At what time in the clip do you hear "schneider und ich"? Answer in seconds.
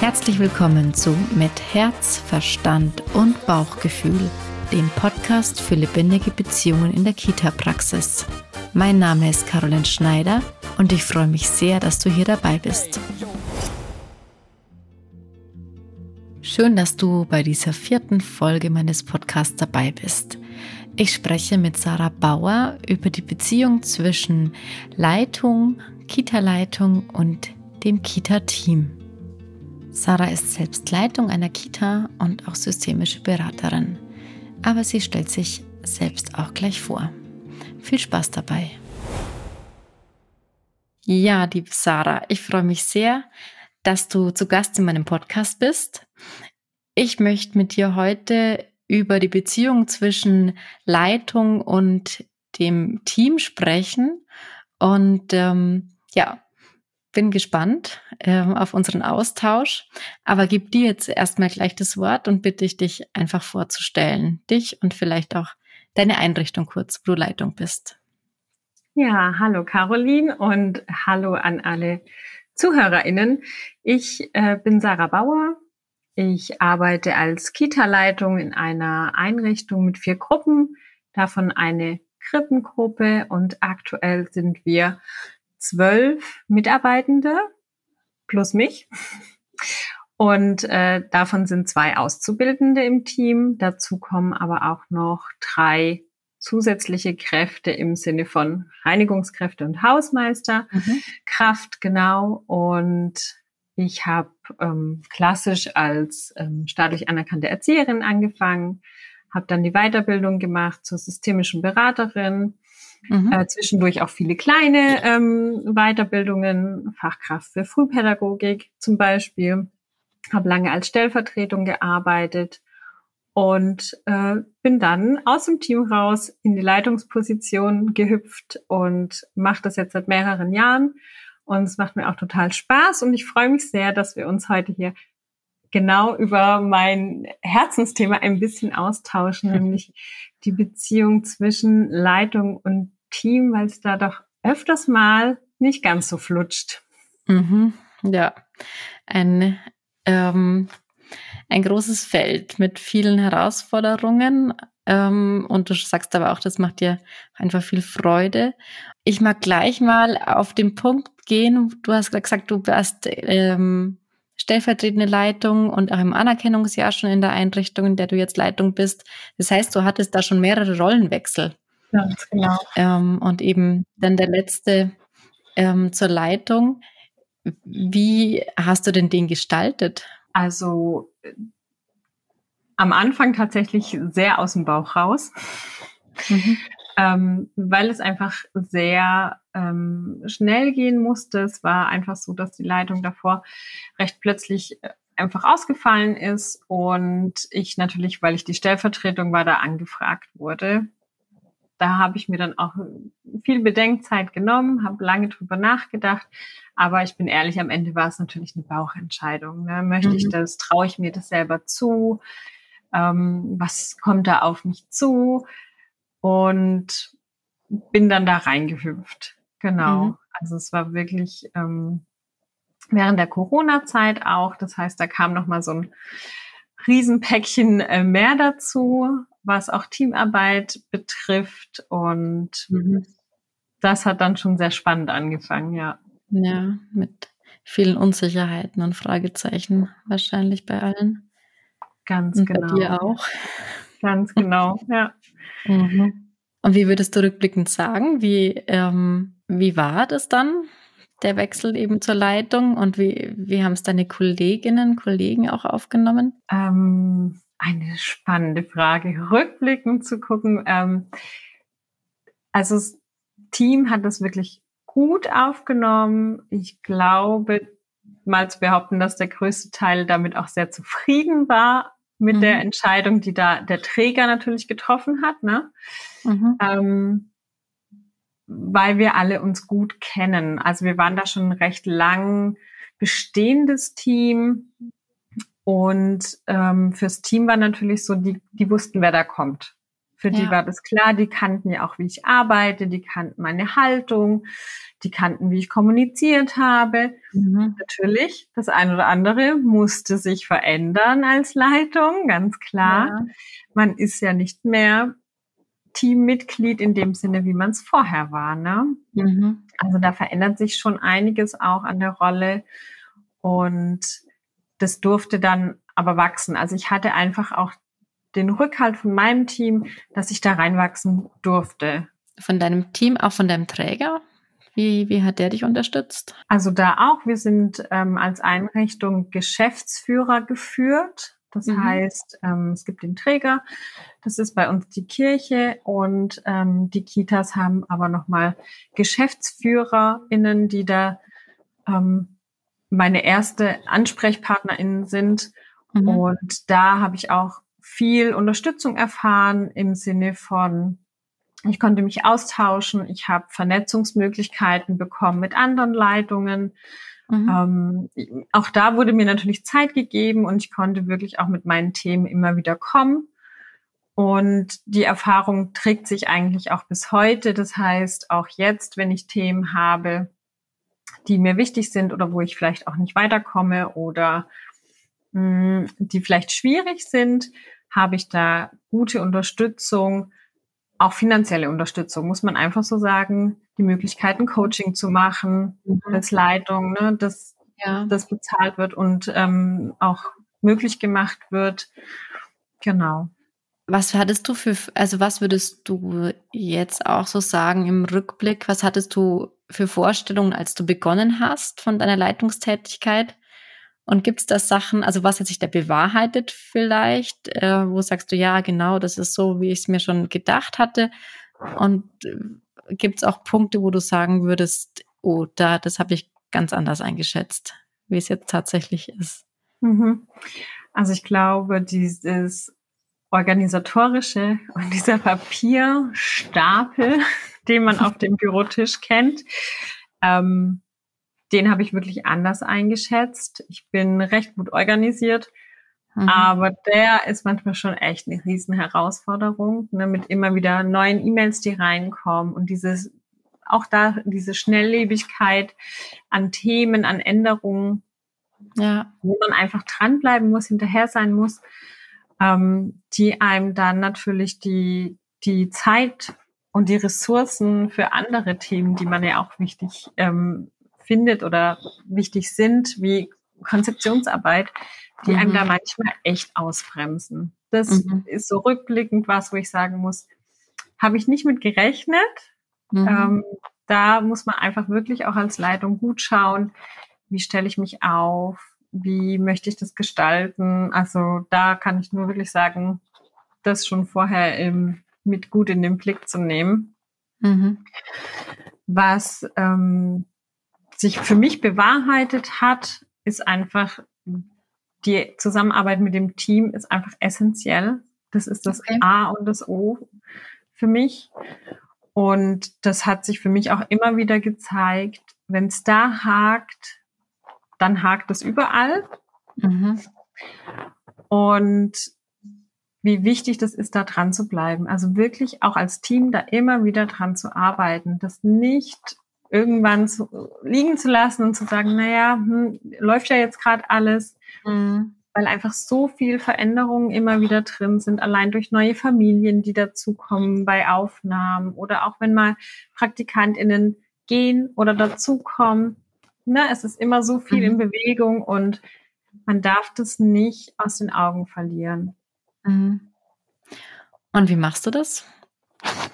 9.84-11.04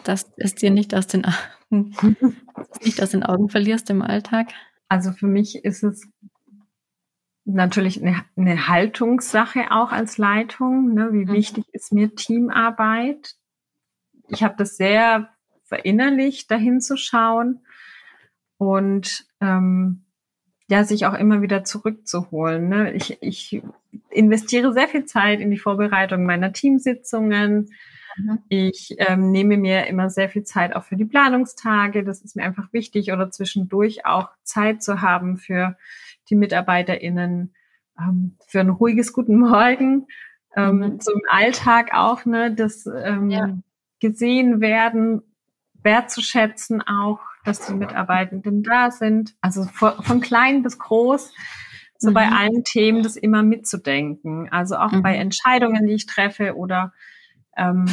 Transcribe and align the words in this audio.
Dass 0.05 0.33
es 0.37 0.55
dir 0.55 0.71
nicht 0.71 0.95
aus 0.95 1.07
den 1.07 1.27
nicht 1.71 3.03
aus 3.03 3.11
den 3.11 3.23
Augen 3.23 3.49
verlierst 3.49 3.91
im 3.91 4.03
Alltag? 4.03 4.49
Also 4.89 5.13
für 5.13 5.27
mich 5.27 5.65
ist 5.65 5.83
es 5.83 6.09
natürlich 7.45 8.03
eine, 8.03 8.25
eine 8.37 8.69
Haltungssache 8.69 9.71
auch 9.71 9.93
als 9.93 10.19
Leitung. 10.19 10.95
Ne? 10.95 11.13
Wie 11.13 11.27
mhm. 11.27 11.33
wichtig 11.33 11.65
ist 11.73 11.93
mir 11.93 12.15
Teamarbeit? 12.15 13.37
Ich 14.29 14.43
habe 14.43 14.55
das 14.59 14.77
sehr 14.77 15.31
verinnerlicht, 15.65 16.51
dahin 16.51 16.81
zu 16.81 16.97
schauen 16.97 17.61
und 18.59 19.27
ähm, 19.41 20.05
ja, 20.69 20.85
sich 20.85 21.07
auch 21.07 21.15
immer 21.15 21.43
wieder 21.43 21.63
zurückzuholen. 21.65 22.69
Ne? 22.69 22.93
Ich, 22.93 23.19
ich 23.21 23.63
investiere 24.11 24.73
sehr 24.73 24.89
viel 24.89 25.05
Zeit 25.05 25.41
in 25.41 25.51
die 25.51 25.59
Vorbereitung 25.59 26.25
meiner 26.25 26.53
Teamsitzungen, 26.53 27.71
Mhm. 28.17 28.39
Ich 28.49 28.97
ähm, 28.99 29.31
nehme 29.31 29.57
mir 29.57 29.87
immer 29.87 30.11
sehr 30.11 30.29
viel 30.29 30.45
Zeit 30.45 30.75
auch 30.75 30.85
für 30.85 30.97
die 30.97 31.05
Planungstage. 31.05 32.05
Das 32.05 32.23
ist 32.23 32.37
mir 32.37 32.45
einfach 32.45 32.73
wichtig 32.73 33.13
oder 33.13 33.31
zwischendurch 33.31 34.07
auch 34.07 34.31
Zeit 34.43 34.83
zu 34.83 35.03
haben 35.03 35.37
für 35.37 35.77
die 36.29 36.37
MitarbeiterInnen, 36.37 37.55
ähm, 37.99 38.37
für 38.47 38.61
ein 38.61 38.71
ruhiges 38.71 39.13
Guten 39.13 39.39
Morgen. 39.39 40.07
Ähm, 40.57 40.79
mhm. 40.79 41.01
So 41.01 41.13
im 41.13 41.23
Alltag 41.29 41.91
auch, 41.93 42.25
ne, 42.25 42.55
das, 42.55 42.87
ähm, 42.87 43.31
ja. 43.31 43.59
gesehen 44.01 44.61
werden, 44.61 45.23
wertzuschätzen 45.83 46.83
auch, 46.83 47.21
dass 47.45 47.67
die 47.67 47.75
Mitarbeitenden 47.75 48.63
da 48.63 48.91
sind. 48.91 49.37
Also 49.41 49.65
von 49.65 50.21
klein 50.21 50.63
bis 50.63 50.79
groß, 50.79 51.33
so 51.99 52.11
mhm. 52.11 52.15
bei 52.15 52.29
allen 52.29 52.65
Themen 52.65 53.03
das 53.03 53.17
immer 53.17 53.43
mitzudenken. 53.43 54.51
Also 54.51 54.77
auch 54.77 54.93
mhm. 54.93 55.03
bei 55.03 55.17
Entscheidungen, 55.17 55.87
die 55.87 55.95
ich 55.95 56.07
treffe 56.07 56.57
oder 56.57 56.93
ähm, 57.57 57.87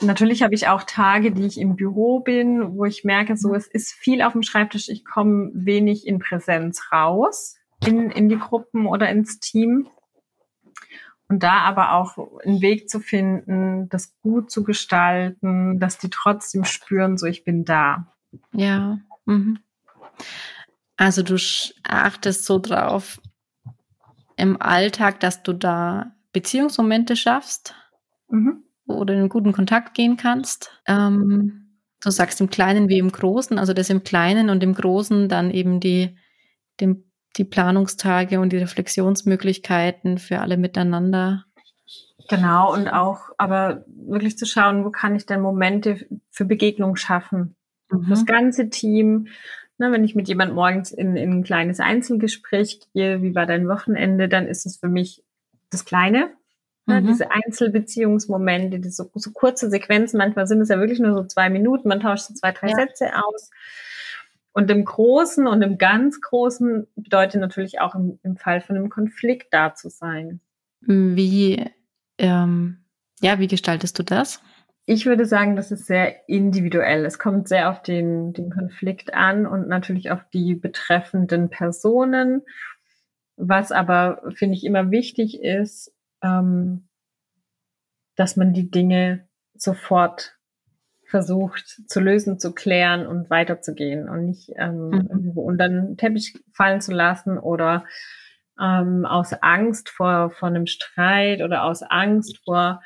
natürlich 0.00 0.42
habe 0.42 0.54
ich 0.54 0.68
auch 0.68 0.82
Tage, 0.82 1.32
die 1.32 1.46
ich 1.46 1.58
im 1.58 1.76
Büro 1.76 2.20
bin, 2.20 2.76
wo 2.76 2.84
ich 2.84 3.04
merke, 3.04 3.36
so 3.36 3.54
es 3.54 3.66
ist 3.66 3.92
viel 3.92 4.22
auf 4.22 4.32
dem 4.32 4.42
Schreibtisch, 4.42 4.88
ich 4.88 5.04
komme 5.04 5.50
wenig 5.54 6.06
in 6.06 6.18
Präsenz 6.18 6.92
raus 6.92 7.56
in, 7.86 8.10
in 8.10 8.28
die 8.28 8.38
Gruppen 8.38 8.86
oder 8.86 9.08
ins 9.08 9.40
Team. 9.40 9.88
Und 11.28 11.42
da 11.42 11.60
aber 11.60 11.94
auch 11.94 12.18
einen 12.44 12.60
Weg 12.60 12.90
zu 12.90 13.00
finden, 13.00 13.88
das 13.88 14.14
gut 14.20 14.50
zu 14.50 14.64
gestalten, 14.64 15.80
dass 15.80 15.98
die 15.98 16.10
trotzdem 16.10 16.64
spüren, 16.64 17.16
so 17.16 17.26
ich 17.26 17.42
bin 17.42 17.64
da. 17.64 18.12
Ja. 18.52 18.98
Mhm. 19.24 19.58
Also 20.96 21.22
du 21.22 21.36
achtest 21.84 22.44
so 22.44 22.58
drauf 22.58 23.18
im 24.36 24.60
Alltag, 24.60 25.20
dass 25.20 25.42
du 25.42 25.54
da 25.54 26.14
Beziehungsmomente 26.32 27.16
schaffst 27.16 27.74
mhm. 28.28 28.64
Oder 28.92 29.14
in 29.14 29.20
einen 29.20 29.28
guten 29.28 29.52
Kontakt 29.52 29.94
gehen 29.94 30.16
kannst. 30.16 30.70
Ähm, 30.86 31.78
du 32.00 32.10
sagst 32.10 32.40
im 32.40 32.50
Kleinen 32.50 32.88
wie 32.88 32.98
im 32.98 33.12
Großen, 33.12 33.58
also 33.58 33.72
das 33.72 33.90
im 33.90 34.02
Kleinen 34.02 34.50
und 34.50 34.62
im 34.62 34.74
Großen 34.74 35.28
dann 35.28 35.50
eben 35.50 35.80
die, 35.80 36.16
den 36.80 37.04
die 37.36 37.44
Planungstage 37.44 38.40
und 38.40 38.52
die 38.52 38.58
Reflexionsmöglichkeiten 38.58 40.18
für 40.18 40.40
alle 40.40 40.56
miteinander. 40.56 41.44
Genau, 42.28 42.72
und 42.72 42.88
auch 42.88 43.30
aber 43.38 43.84
wirklich 43.86 44.38
zu 44.38 44.46
schauen, 44.46 44.84
wo 44.84 44.90
kann 44.90 45.16
ich 45.16 45.26
denn 45.26 45.40
Momente 45.40 46.06
für 46.30 46.44
Begegnung 46.44 46.96
schaffen. 46.96 47.56
Mhm. 47.90 48.06
Das 48.08 48.26
ganze 48.26 48.70
Team, 48.70 49.28
ne, 49.78 49.90
wenn 49.92 50.04
ich 50.04 50.14
mit 50.14 50.28
jemand 50.28 50.54
morgens 50.54 50.92
in, 50.92 51.16
in 51.16 51.32
ein 51.32 51.42
kleines 51.42 51.80
Einzelgespräch 51.80 52.80
gehe, 52.94 53.22
wie 53.22 53.34
war 53.34 53.46
dein 53.46 53.68
Wochenende, 53.68 54.28
dann 54.28 54.46
ist 54.46 54.66
es 54.66 54.76
für 54.76 54.88
mich 54.88 55.24
das 55.70 55.84
Kleine. 55.84 56.30
Ne, 56.86 57.00
mhm. 57.00 57.06
Diese 57.06 57.30
Einzelbeziehungsmomente, 57.30 58.80
diese 58.80 59.04
so, 59.04 59.10
so, 59.14 59.30
kurze 59.30 59.70
Sequenzen, 59.70 60.18
manchmal 60.18 60.46
sind 60.46 60.60
es 60.60 60.68
ja 60.68 60.78
wirklich 60.78 60.98
nur 60.98 61.14
so 61.14 61.24
zwei 61.24 61.48
Minuten, 61.48 61.88
man 61.88 62.00
tauscht 62.00 62.24
so 62.24 62.34
zwei, 62.34 62.50
drei 62.52 62.68
ja. 62.68 62.74
Sätze 62.74 63.10
aus. 63.14 63.50
Und 64.52 64.70
im 64.70 64.84
Großen 64.84 65.46
und 65.46 65.62
im 65.62 65.78
ganz 65.78 66.20
Großen 66.20 66.86
bedeutet 66.96 67.40
natürlich 67.40 67.80
auch 67.80 67.94
im, 67.94 68.18
im 68.22 68.36
Fall 68.36 68.60
von 68.60 68.76
einem 68.76 68.90
Konflikt 68.90 69.48
da 69.52 69.74
zu 69.74 69.88
sein. 69.88 70.40
Wie, 70.80 71.64
ähm, 72.18 72.78
ja, 73.20 73.38
wie 73.38 73.46
gestaltest 73.46 73.98
du 73.98 74.02
das? 74.02 74.42
Ich 74.84 75.06
würde 75.06 75.26
sagen, 75.26 75.54
das 75.54 75.70
ist 75.70 75.86
sehr 75.86 76.28
individuell. 76.28 77.06
Es 77.06 77.20
kommt 77.20 77.46
sehr 77.46 77.70
auf 77.70 77.82
den, 77.82 78.32
den 78.32 78.50
Konflikt 78.50 79.14
an 79.14 79.46
und 79.46 79.68
natürlich 79.68 80.10
auf 80.10 80.20
die 80.34 80.56
betreffenden 80.56 81.48
Personen. 81.48 82.42
Was 83.36 83.70
aber, 83.70 84.22
finde 84.34 84.56
ich, 84.56 84.64
immer 84.64 84.90
wichtig 84.90 85.40
ist, 85.40 85.92
ähm, 86.22 86.88
dass 88.16 88.36
man 88.36 88.52
die 88.52 88.70
Dinge 88.70 89.28
sofort 89.54 90.38
versucht 91.04 91.82
zu 91.88 92.00
lösen, 92.00 92.38
zu 92.38 92.54
klären 92.54 93.06
und 93.06 93.28
weiterzugehen 93.28 94.08
und 94.08 94.26
nicht 94.26 94.50
ähm, 94.56 94.88
mhm. 94.88 95.08
irgendwo 95.10 95.42
unter 95.42 95.68
den 95.68 95.96
Teppich 95.96 96.42
fallen 96.52 96.80
zu 96.80 96.92
lassen 96.92 97.38
oder 97.38 97.84
ähm, 98.60 99.04
aus 99.04 99.34
Angst 99.34 99.90
vor, 99.90 100.30
vor 100.30 100.48
einem 100.48 100.66
Streit 100.66 101.42
oder 101.42 101.64
aus 101.64 101.82
Angst 101.82 102.38
vor 102.44 102.82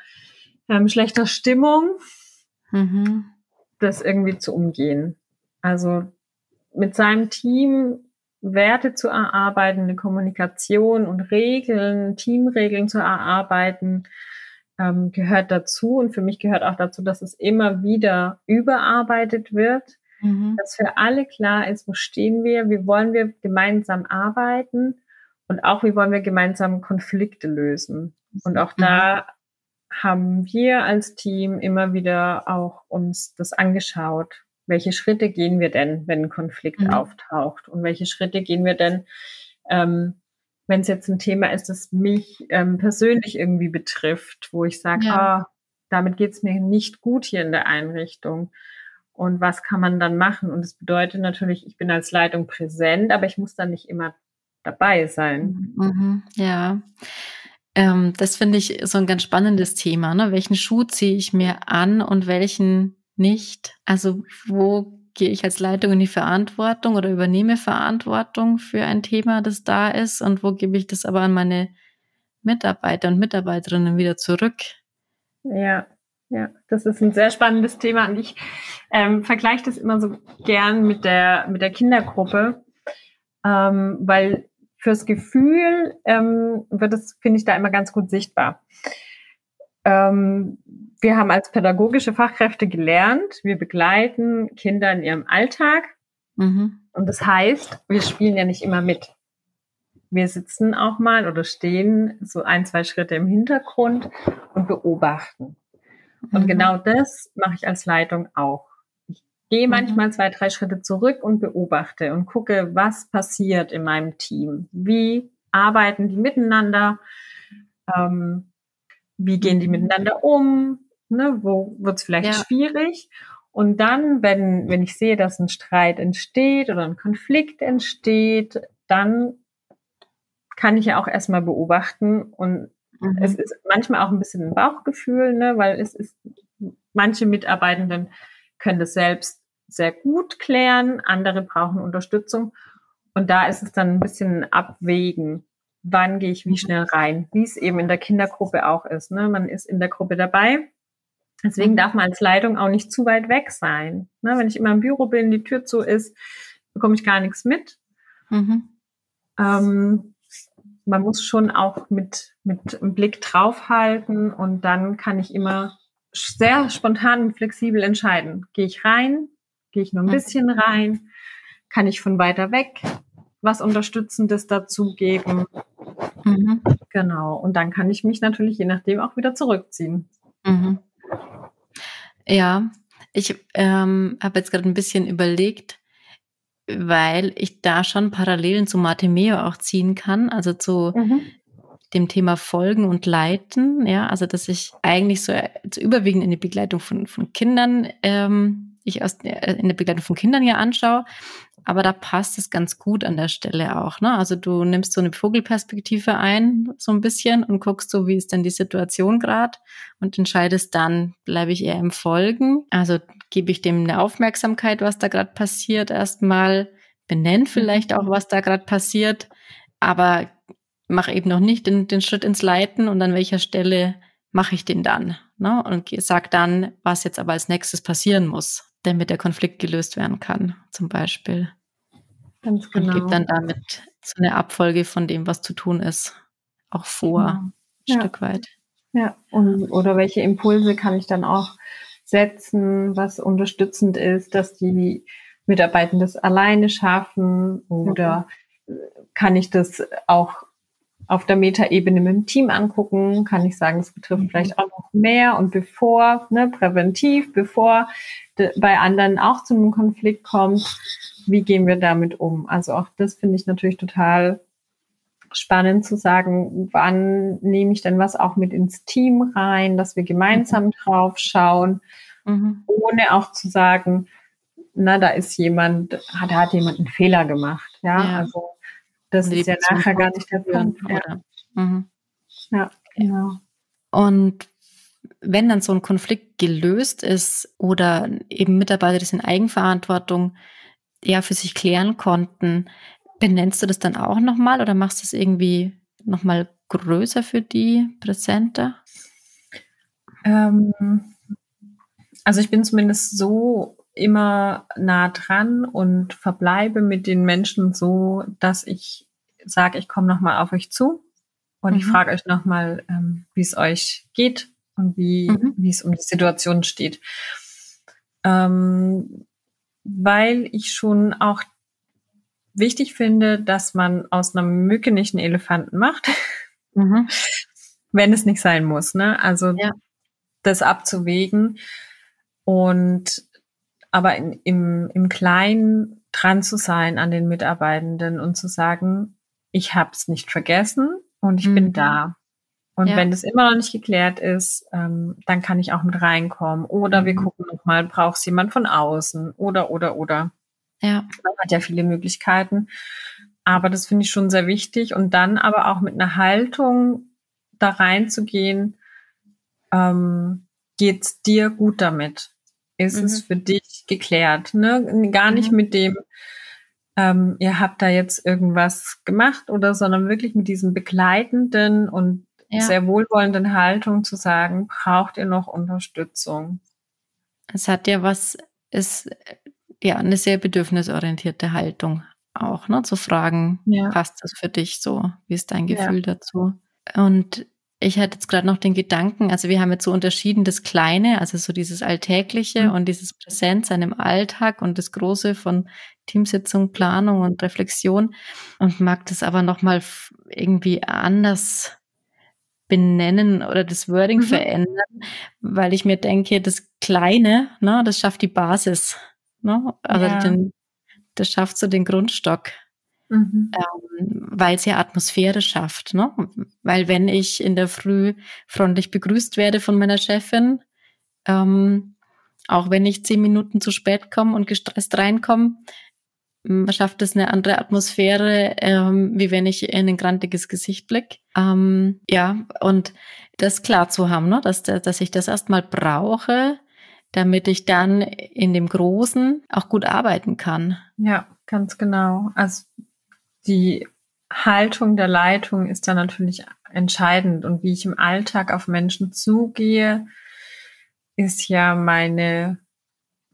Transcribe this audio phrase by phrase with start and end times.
[0.67, 1.97] ähm, schlechter Stimmung
[2.71, 3.25] mhm.
[3.79, 5.17] das irgendwie zu umgehen.
[5.61, 6.11] Also
[6.73, 8.06] mit seinem Team
[8.53, 14.03] Werte zu erarbeiten, eine Kommunikation und Regeln, Teamregeln zu erarbeiten,
[14.79, 15.97] ähm, gehört dazu.
[15.97, 20.55] Und für mich gehört auch dazu, dass es immer wieder überarbeitet wird, mhm.
[20.57, 25.01] dass für alle klar ist, wo stehen wir, wie wollen wir gemeinsam arbeiten
[25.47, 28.15] und auch wie wollen wir gemeinsam Konflikte lösen.
[28.43, 28.81] Und auch mhm.
[28.81, 29.27] da
[29.91, 34.43] haben wir als Team immer wieder auch uns das angeschaut.
[34.67, 36.91] Welche Schritte gehen wir denn, wenn ein Konflikt mhm.
[36.91, 37.67] auftaucht?
[37.67, 39.05] Und welche Schritte gehen wir denn,
[39.69, 40.15] ähm,
[40.67, 45.05] wenn es jetzt ein Thema ist, das mich ähm, persönlich irgendwie betrifft, wo ich sage,
[45.05, 45.15] ja.
[45.15, 45.47] ah,
[45.89, 48.51] damit geht's mir nicht gut hier in der Einrichtung.
[49.13, 50.51] Und was kann man dann machen?
[50.51, 54.13] Und das bedeutet natürlich, ich bin als Leitung präsent, aber ich muss dann nicht immer
[54.63, 55.73] dabei sein.
[55.75, 56.81] Mhm, ja.
[57.73, 60.13] Ähm, das finde ich so ein ganz spannendes Thema.
[60.13, 60.31] Ne?
[60.31, 63.75] Welchen Schuh ziehe ich mir an und welchen nicht?
[63.85, 69.41] Also wo gehe ich als Leitung in die Verantwortung oder übernehme Verantwortung für ein Thema,
[69.41, 71.69] das da ist und wo gebe ich das aber an meine
[72.43, 74.55] Mitarbeiter und Mitarbeiterinnen wieder zurück?
[75.43, 75.87] Ja,
[76.29, 78.35] ja, das ist ein sehr spannendes Thema und ich
[78.91, 82.63] ähm, vergleiche das immer so gern mit der, mit der Kindergruppe,
[83.45, 88.61] ähm, weil fürs Gefühl ähm, wird es, finde ich, da immer ganz gut sichtbar.
[89.87, 90.57] Ähm,
[90.99, 95.85] wir haben als pädagogische Fachkräfte gelernt, wir begleiten Kinder in ihrem Alltag.
[96.35, 96.81] Mhm.
[96.91, 99.15] Und das heißt, wir spielen ja nicht immer mit.
[100.09, 104.09] Wir sitzen auch mal oder stehen so ein, zwei Schritte im Hintergrund
[104.53, 105.55] und beobachten.
[106.33, 106.47] Und mhm.
[106.47, 108.67] genau das mache ich als Leitung auch.
[109.07, 109.71] Ich gehe mhm.
[109.71, 114.67] manchmal zwei, drei Schritte zurück und beobachte und gucke, was passiert in meinem Team.
[114.73, 116.99] Wie arbeiten die miteinander?
[117.95, 118.51] Ähm,
[119.17, 122.33] wie gehen die miteinander um, ne, wo wird es vielleicht ja.
[122.33, 123.09] schwierig.
[123.51, 129.33] Und dann, wenn, wenn ich sehe, dass ein Streit entsteht oder ein Konflikt entsteht, dann
[130.55, 133.17] kann ich ja auch erstmal beobachten und mhm.
[133.21, 136.15] es ist manchmal auch ein bisschen ein Bauchgefühl, ne, weil es ist,
[136.93, 138.09] manche Mitarbeitenden
[138.59, 142.53] können das selbst sehr gut klären, andere brauchen Unterstützung.
[143.13, 145.46] Und da ist es dann ein bisschen abwägen
[145.89, 149.11] wann gehe ich wie schnell rein, wie es eben in der Kindergruppe auch ist.
[149.11, 149.29] Ne?
[149.29, 150.69] Man ist in der Gruppe dabei.
[151.43, 151.77] Deswegen mhm.
[151.77, 154.09] darf man als Leitung auch nicht zu weit weg sein.
[154.21, 154.37] Ne?
[154.37, 156.15] Wenn ich immer im Büro bin, die Tür zu ist,
[156.73, 157.77] bekomme ich gar nichts mit.
[158.29, 158.69] Mhm.
[159.39, 160.15] Ähm,
[160.85, 165.77] man muss schon auch mit, mit einem Blick draufhalten und dann kann ich immer
[166.11, 168.45] sehr spontan und flexibel entscheiden.
[168.53, 169.27] Gehe ich rein?
[169.71, 170.11] Gehe ich nur ein mhm.
[170.11, 171.09] bisschen rein?
[171.69, 172.81] Kann ich von weiter weg
[173.47, 175.45] was Unterstützendes dazugeben?
[176.23, 176.61] Mhm.
[176.91, 177.35] Genau.
[177.35, 180.07] Und dann kann ich mich natürlich je nachdem auch wieder zurückziehen.
[180.45, 180.79] Mhm.
[182.27, 182.69] Ja,
[183.13, 185.79] ich ähm, habe jetzt gerade ein bisschen überlegt,
[186.67, 191.21] weil ich da schon Parallelen zu Martimeo auch ziehen kann, also zu mhm.
[191.93, 195.33] dem Thema Folgen und Leiten, ja, also dass ich eigentlich so
[195.71, 200.03] zu überwiegend in die Begleitung von, von Kindern, ähm, ich aus, äh, in der Begleitung
[200.03, 201.05] von Kindern ja anschaue,
[201.67, 203.99] aber da passt es ganz gut an der Stelle auch.
[203.99, 204.17] Ne?
[204.17, 208.31] Also du nimmst so eine Vogelperspektive ein, so ein bisschen und guckst so, wie ist
[208.31, 209.57] denn die Situation gerade
[209.99, 212.65] und entscheidest dann, bleibe ich eher im Folgen.
[212.69, 212.99] Also
[213.31, 216.71] gebe ich dem eine Aufmerksamkeit, was da gerade passiert, erstmal
[217.09, 219.27] benenn vielleicht auch, was da gerade passiert,
[219.81, 220.31] aber
[220.87, 223.95] mach eben noch nicht den, den Schritt ins Leiten und an welcher Stelle
[224.31, 225.17] mache ich den dann.
[225.37, 225.61] Ne?
[225.65, 230.19] Und sag dann, was jetzt aber als nächstes passieren muss damit der Konflikt gelöst werden
[230.19, 231.51] kann, zum Beispiel.
[232.47, 232.87] Ganz genau.
[232.87, 236.15] Und gibt dann damit so eine Abfolge von dem, was zu tun ist,
[236.69, 237.39] auch vor, genau.
[237.39, 237.53] ein
[237.87, 237.99] ja.
[237.99, 238.47] Stück weit.
[238.93, 241.57] Ja, und, oder welche Impulse kann ich dann auch
[242.05, 245.05] setzen, was unterstützend ist, dass die
[245.45, 248.27] Mitarbeitenden das alleine schaffen oder
[248.65, 248.75] mhm.
[249.13, 250.43] kann ich das auch
[251.07, 254.29] auf der Metaebene mit dem Team angucken, kann ich sagen, es betrifft mhm.
[254.29, 257.87] vielleicht auch noch mehr und bevor, ne, präventiv, bevor
[258.57, 260.77] bei anderen auch zu einem Konflikt kommt,
[261.25, 262.47] wie gehen wir damit um?
[262.47, 264.41] Also auch das finde ich natürlich total
[265.31, 270.03] spannend zu sagen, wann nehme ich denn was auch mit ins Team rein, dass wir
[270.03, 270.71] gemeinsam mhm.
[270.83, 271.81] drauf schauen,
[272.25, 272.63] mhm.
[272.67, 274.07] ohne auch zu sagen,
[274.73, 277.79] na, da ist jemand, hat, hat jemand einen Fehler gemacht.
[277.81, 278.17] Ja, ja.
[278.19, 278.56] also
[279.09, 280.81] das ist ja nachher gar nicht der Punkt.
[280.89, 281.21] Ja.
[281.53, 281.89] Mhm.
[282.51, 283.39] ja, genau.
[283.91, 284.47] Und
[285.21, 290.35] wenn dann so ein Konflikt gelöst ist oder eben Mitarbeiter das in Eigenverantwortung
[291.03, 292.69] ja für sich klären konnten,
[293.19, 295.73] benennst du das dann auch nochmal oder machst du es irgendwie
[296.03, 298.75] nochmal größer für die, präsenter?
[300.23, 300.73] Ähm,
[302.23, 308.65] also ich bin zumindest so immer nah dran und verbleibe mit den Menschen so, dass
[308.65, 309.07] ich
[309.45, 311.03] sage, ich komme nochmal auf euch zu
[311.59, 311.79] und mhm.
[311.79, 315.53] ich frage euch nochmal, ähm, wie es euch geht und wie, mhm.
[315.57, 317.01] wie es um die Situation steht.
[318.23, 319.25] Ähm,
[319.83, 321.43] weil ich schon auch
[322.53, 326.09] wichtig finde, dass man aus einer Mücke nicht einen Elefanten macht,
[326.73, 327.07] mhm.
[327.91, 328.93] wenn es nicht sein muss.
[328.93, 329.21] Ne?
[329.21, 329.71] Also ja.
[330.43, 331.59] das abzuwägen
[332.43, 333.26] und
[333.97, 339.17] aber in, im, im Kleinen dran zu sein an den Mitarbeitenden und zu sagen,
[339.51, 341.55] ich habe es nicht vergessen und ich mhm.
[341.55, 342.15] bin da.
[342.75, 342.95] Und ja.
[342.95, 346.63] wenn das immer noch nicht geklärt ist, ähm, dann kann ich auch mit reinkommen.
[346.65, 347.23] Oder wir mhm.
[347.23, 349.31] gucken nochmal, braucht es jemand von außen?
[349.31, 350.31] Oder, oder, oder.
[350.83, 351.01] Ja.
[351.23, 352.67] Man hat ja viele Möglichkeiten.
[353.45, 354.93] Aber das finde ich schon sehr wichtig.
[354.93, 357.15] Und dann aber auch mit einer Haltung
[357.53, 358.77] da reinzugehen,
[359.71, 360.45] ähm,
[360.77, 362.29] geht's dir gut damit?
[362.77, 363.05] Ist mhm.
[363.05, 364.53] es für dich geklärt?
[364.53, 365.09] Ne?
[365.11, 365.57] Gar nicht mhm.
[365.57, 365.97] mit dem,
[366.95, 372.61] ähm, ihr habt da jetzt irgendwas gemacht oder, sondern wirklich mit diesem begleitenden und ja.
[372.61, 376.59] sehr wohlwollenden Haltung zu sagen, braucht ihr noch Unterstützung?
[377.53, 378.37] Es hat ja was,
[378.71, 379.09] ist
[379.83, 382.81] ja eine sehr bedürfnisorientierte Haltung auch, ne?
[382.83, 383.89] Zu fragen, ja.
[383.89, 385.11] passt das für dich so?
[385.27, 386.13] Wie ist dein Gefühl ja.
[386.13, 386.53] dazu?
[386.95, 387.45] Und
[387.79, 391.21] ich hatte jetzt gerade noch den Gedanken, also wir haben jetzt so unterschieden das Kleine,
[391.21, 392.71] also so dieses Alltägliche mhm.
[392.71, 395.69] und dieses Präsenz dem Alltag und das Große von
[396.07, 398.15] Teamsitzung, Planung und Reflexion
[398.57, 399.83] und mag das aber nochmal
[400.29, 401.77] irgendwie anders
[402.67, 404.23] benennen oder das Wording mhm.
[404.23, 405.01] verändern,
[405.39, 408.97] weil ich mir denke, das Kleine, ne, das schafft die Basis.
[409.41, 409.73] Ne?
[409.83, 410.19] Also ja.
[410.19, 410.51] den,
[411.15, 412.51] das schafft so den Grundstock.
[413.09, 413.51] Mhm.
[413.53, 415.93] Ähm, weil es ja Atmosphäre schafft.
[415.93, 416.11] Ne?
[416.63, 418.13] Weil wenn ich in der Früh
[418.47, 420.59] freundlich begrüßt werde von meiner Chefin,
[421.25, 421.95] ähm,
[422.47, 425.55] auch wenn ich zehn Minuten zu spät komme und gestresst reinkomme,
[426.69, 431.17] schafft es eine andere Atmosphäre, ähm, wie wenn ich in ein grantiges Gesicht blicke.
[431.35, 432.93] Ähm, ja, und
[433.37, 434.41] das klar zu haben, ne?
[434.41, 436.59] dass, dass ich das erstmal brauche,
[437.11, 440.77] damit ich dann in dem Großen auch gut arbeiten kann.
[440.97, 442.29] Ja, ganz genau.
[442.35, 442.63] Also
[443.47, 443.87] die
[444.31, 450.07] Haltung der Leitung ist da natürlich entscheidend und wie ich im Alltag auf Menschen zugehe,
[451.15, 452.59] ist ja meine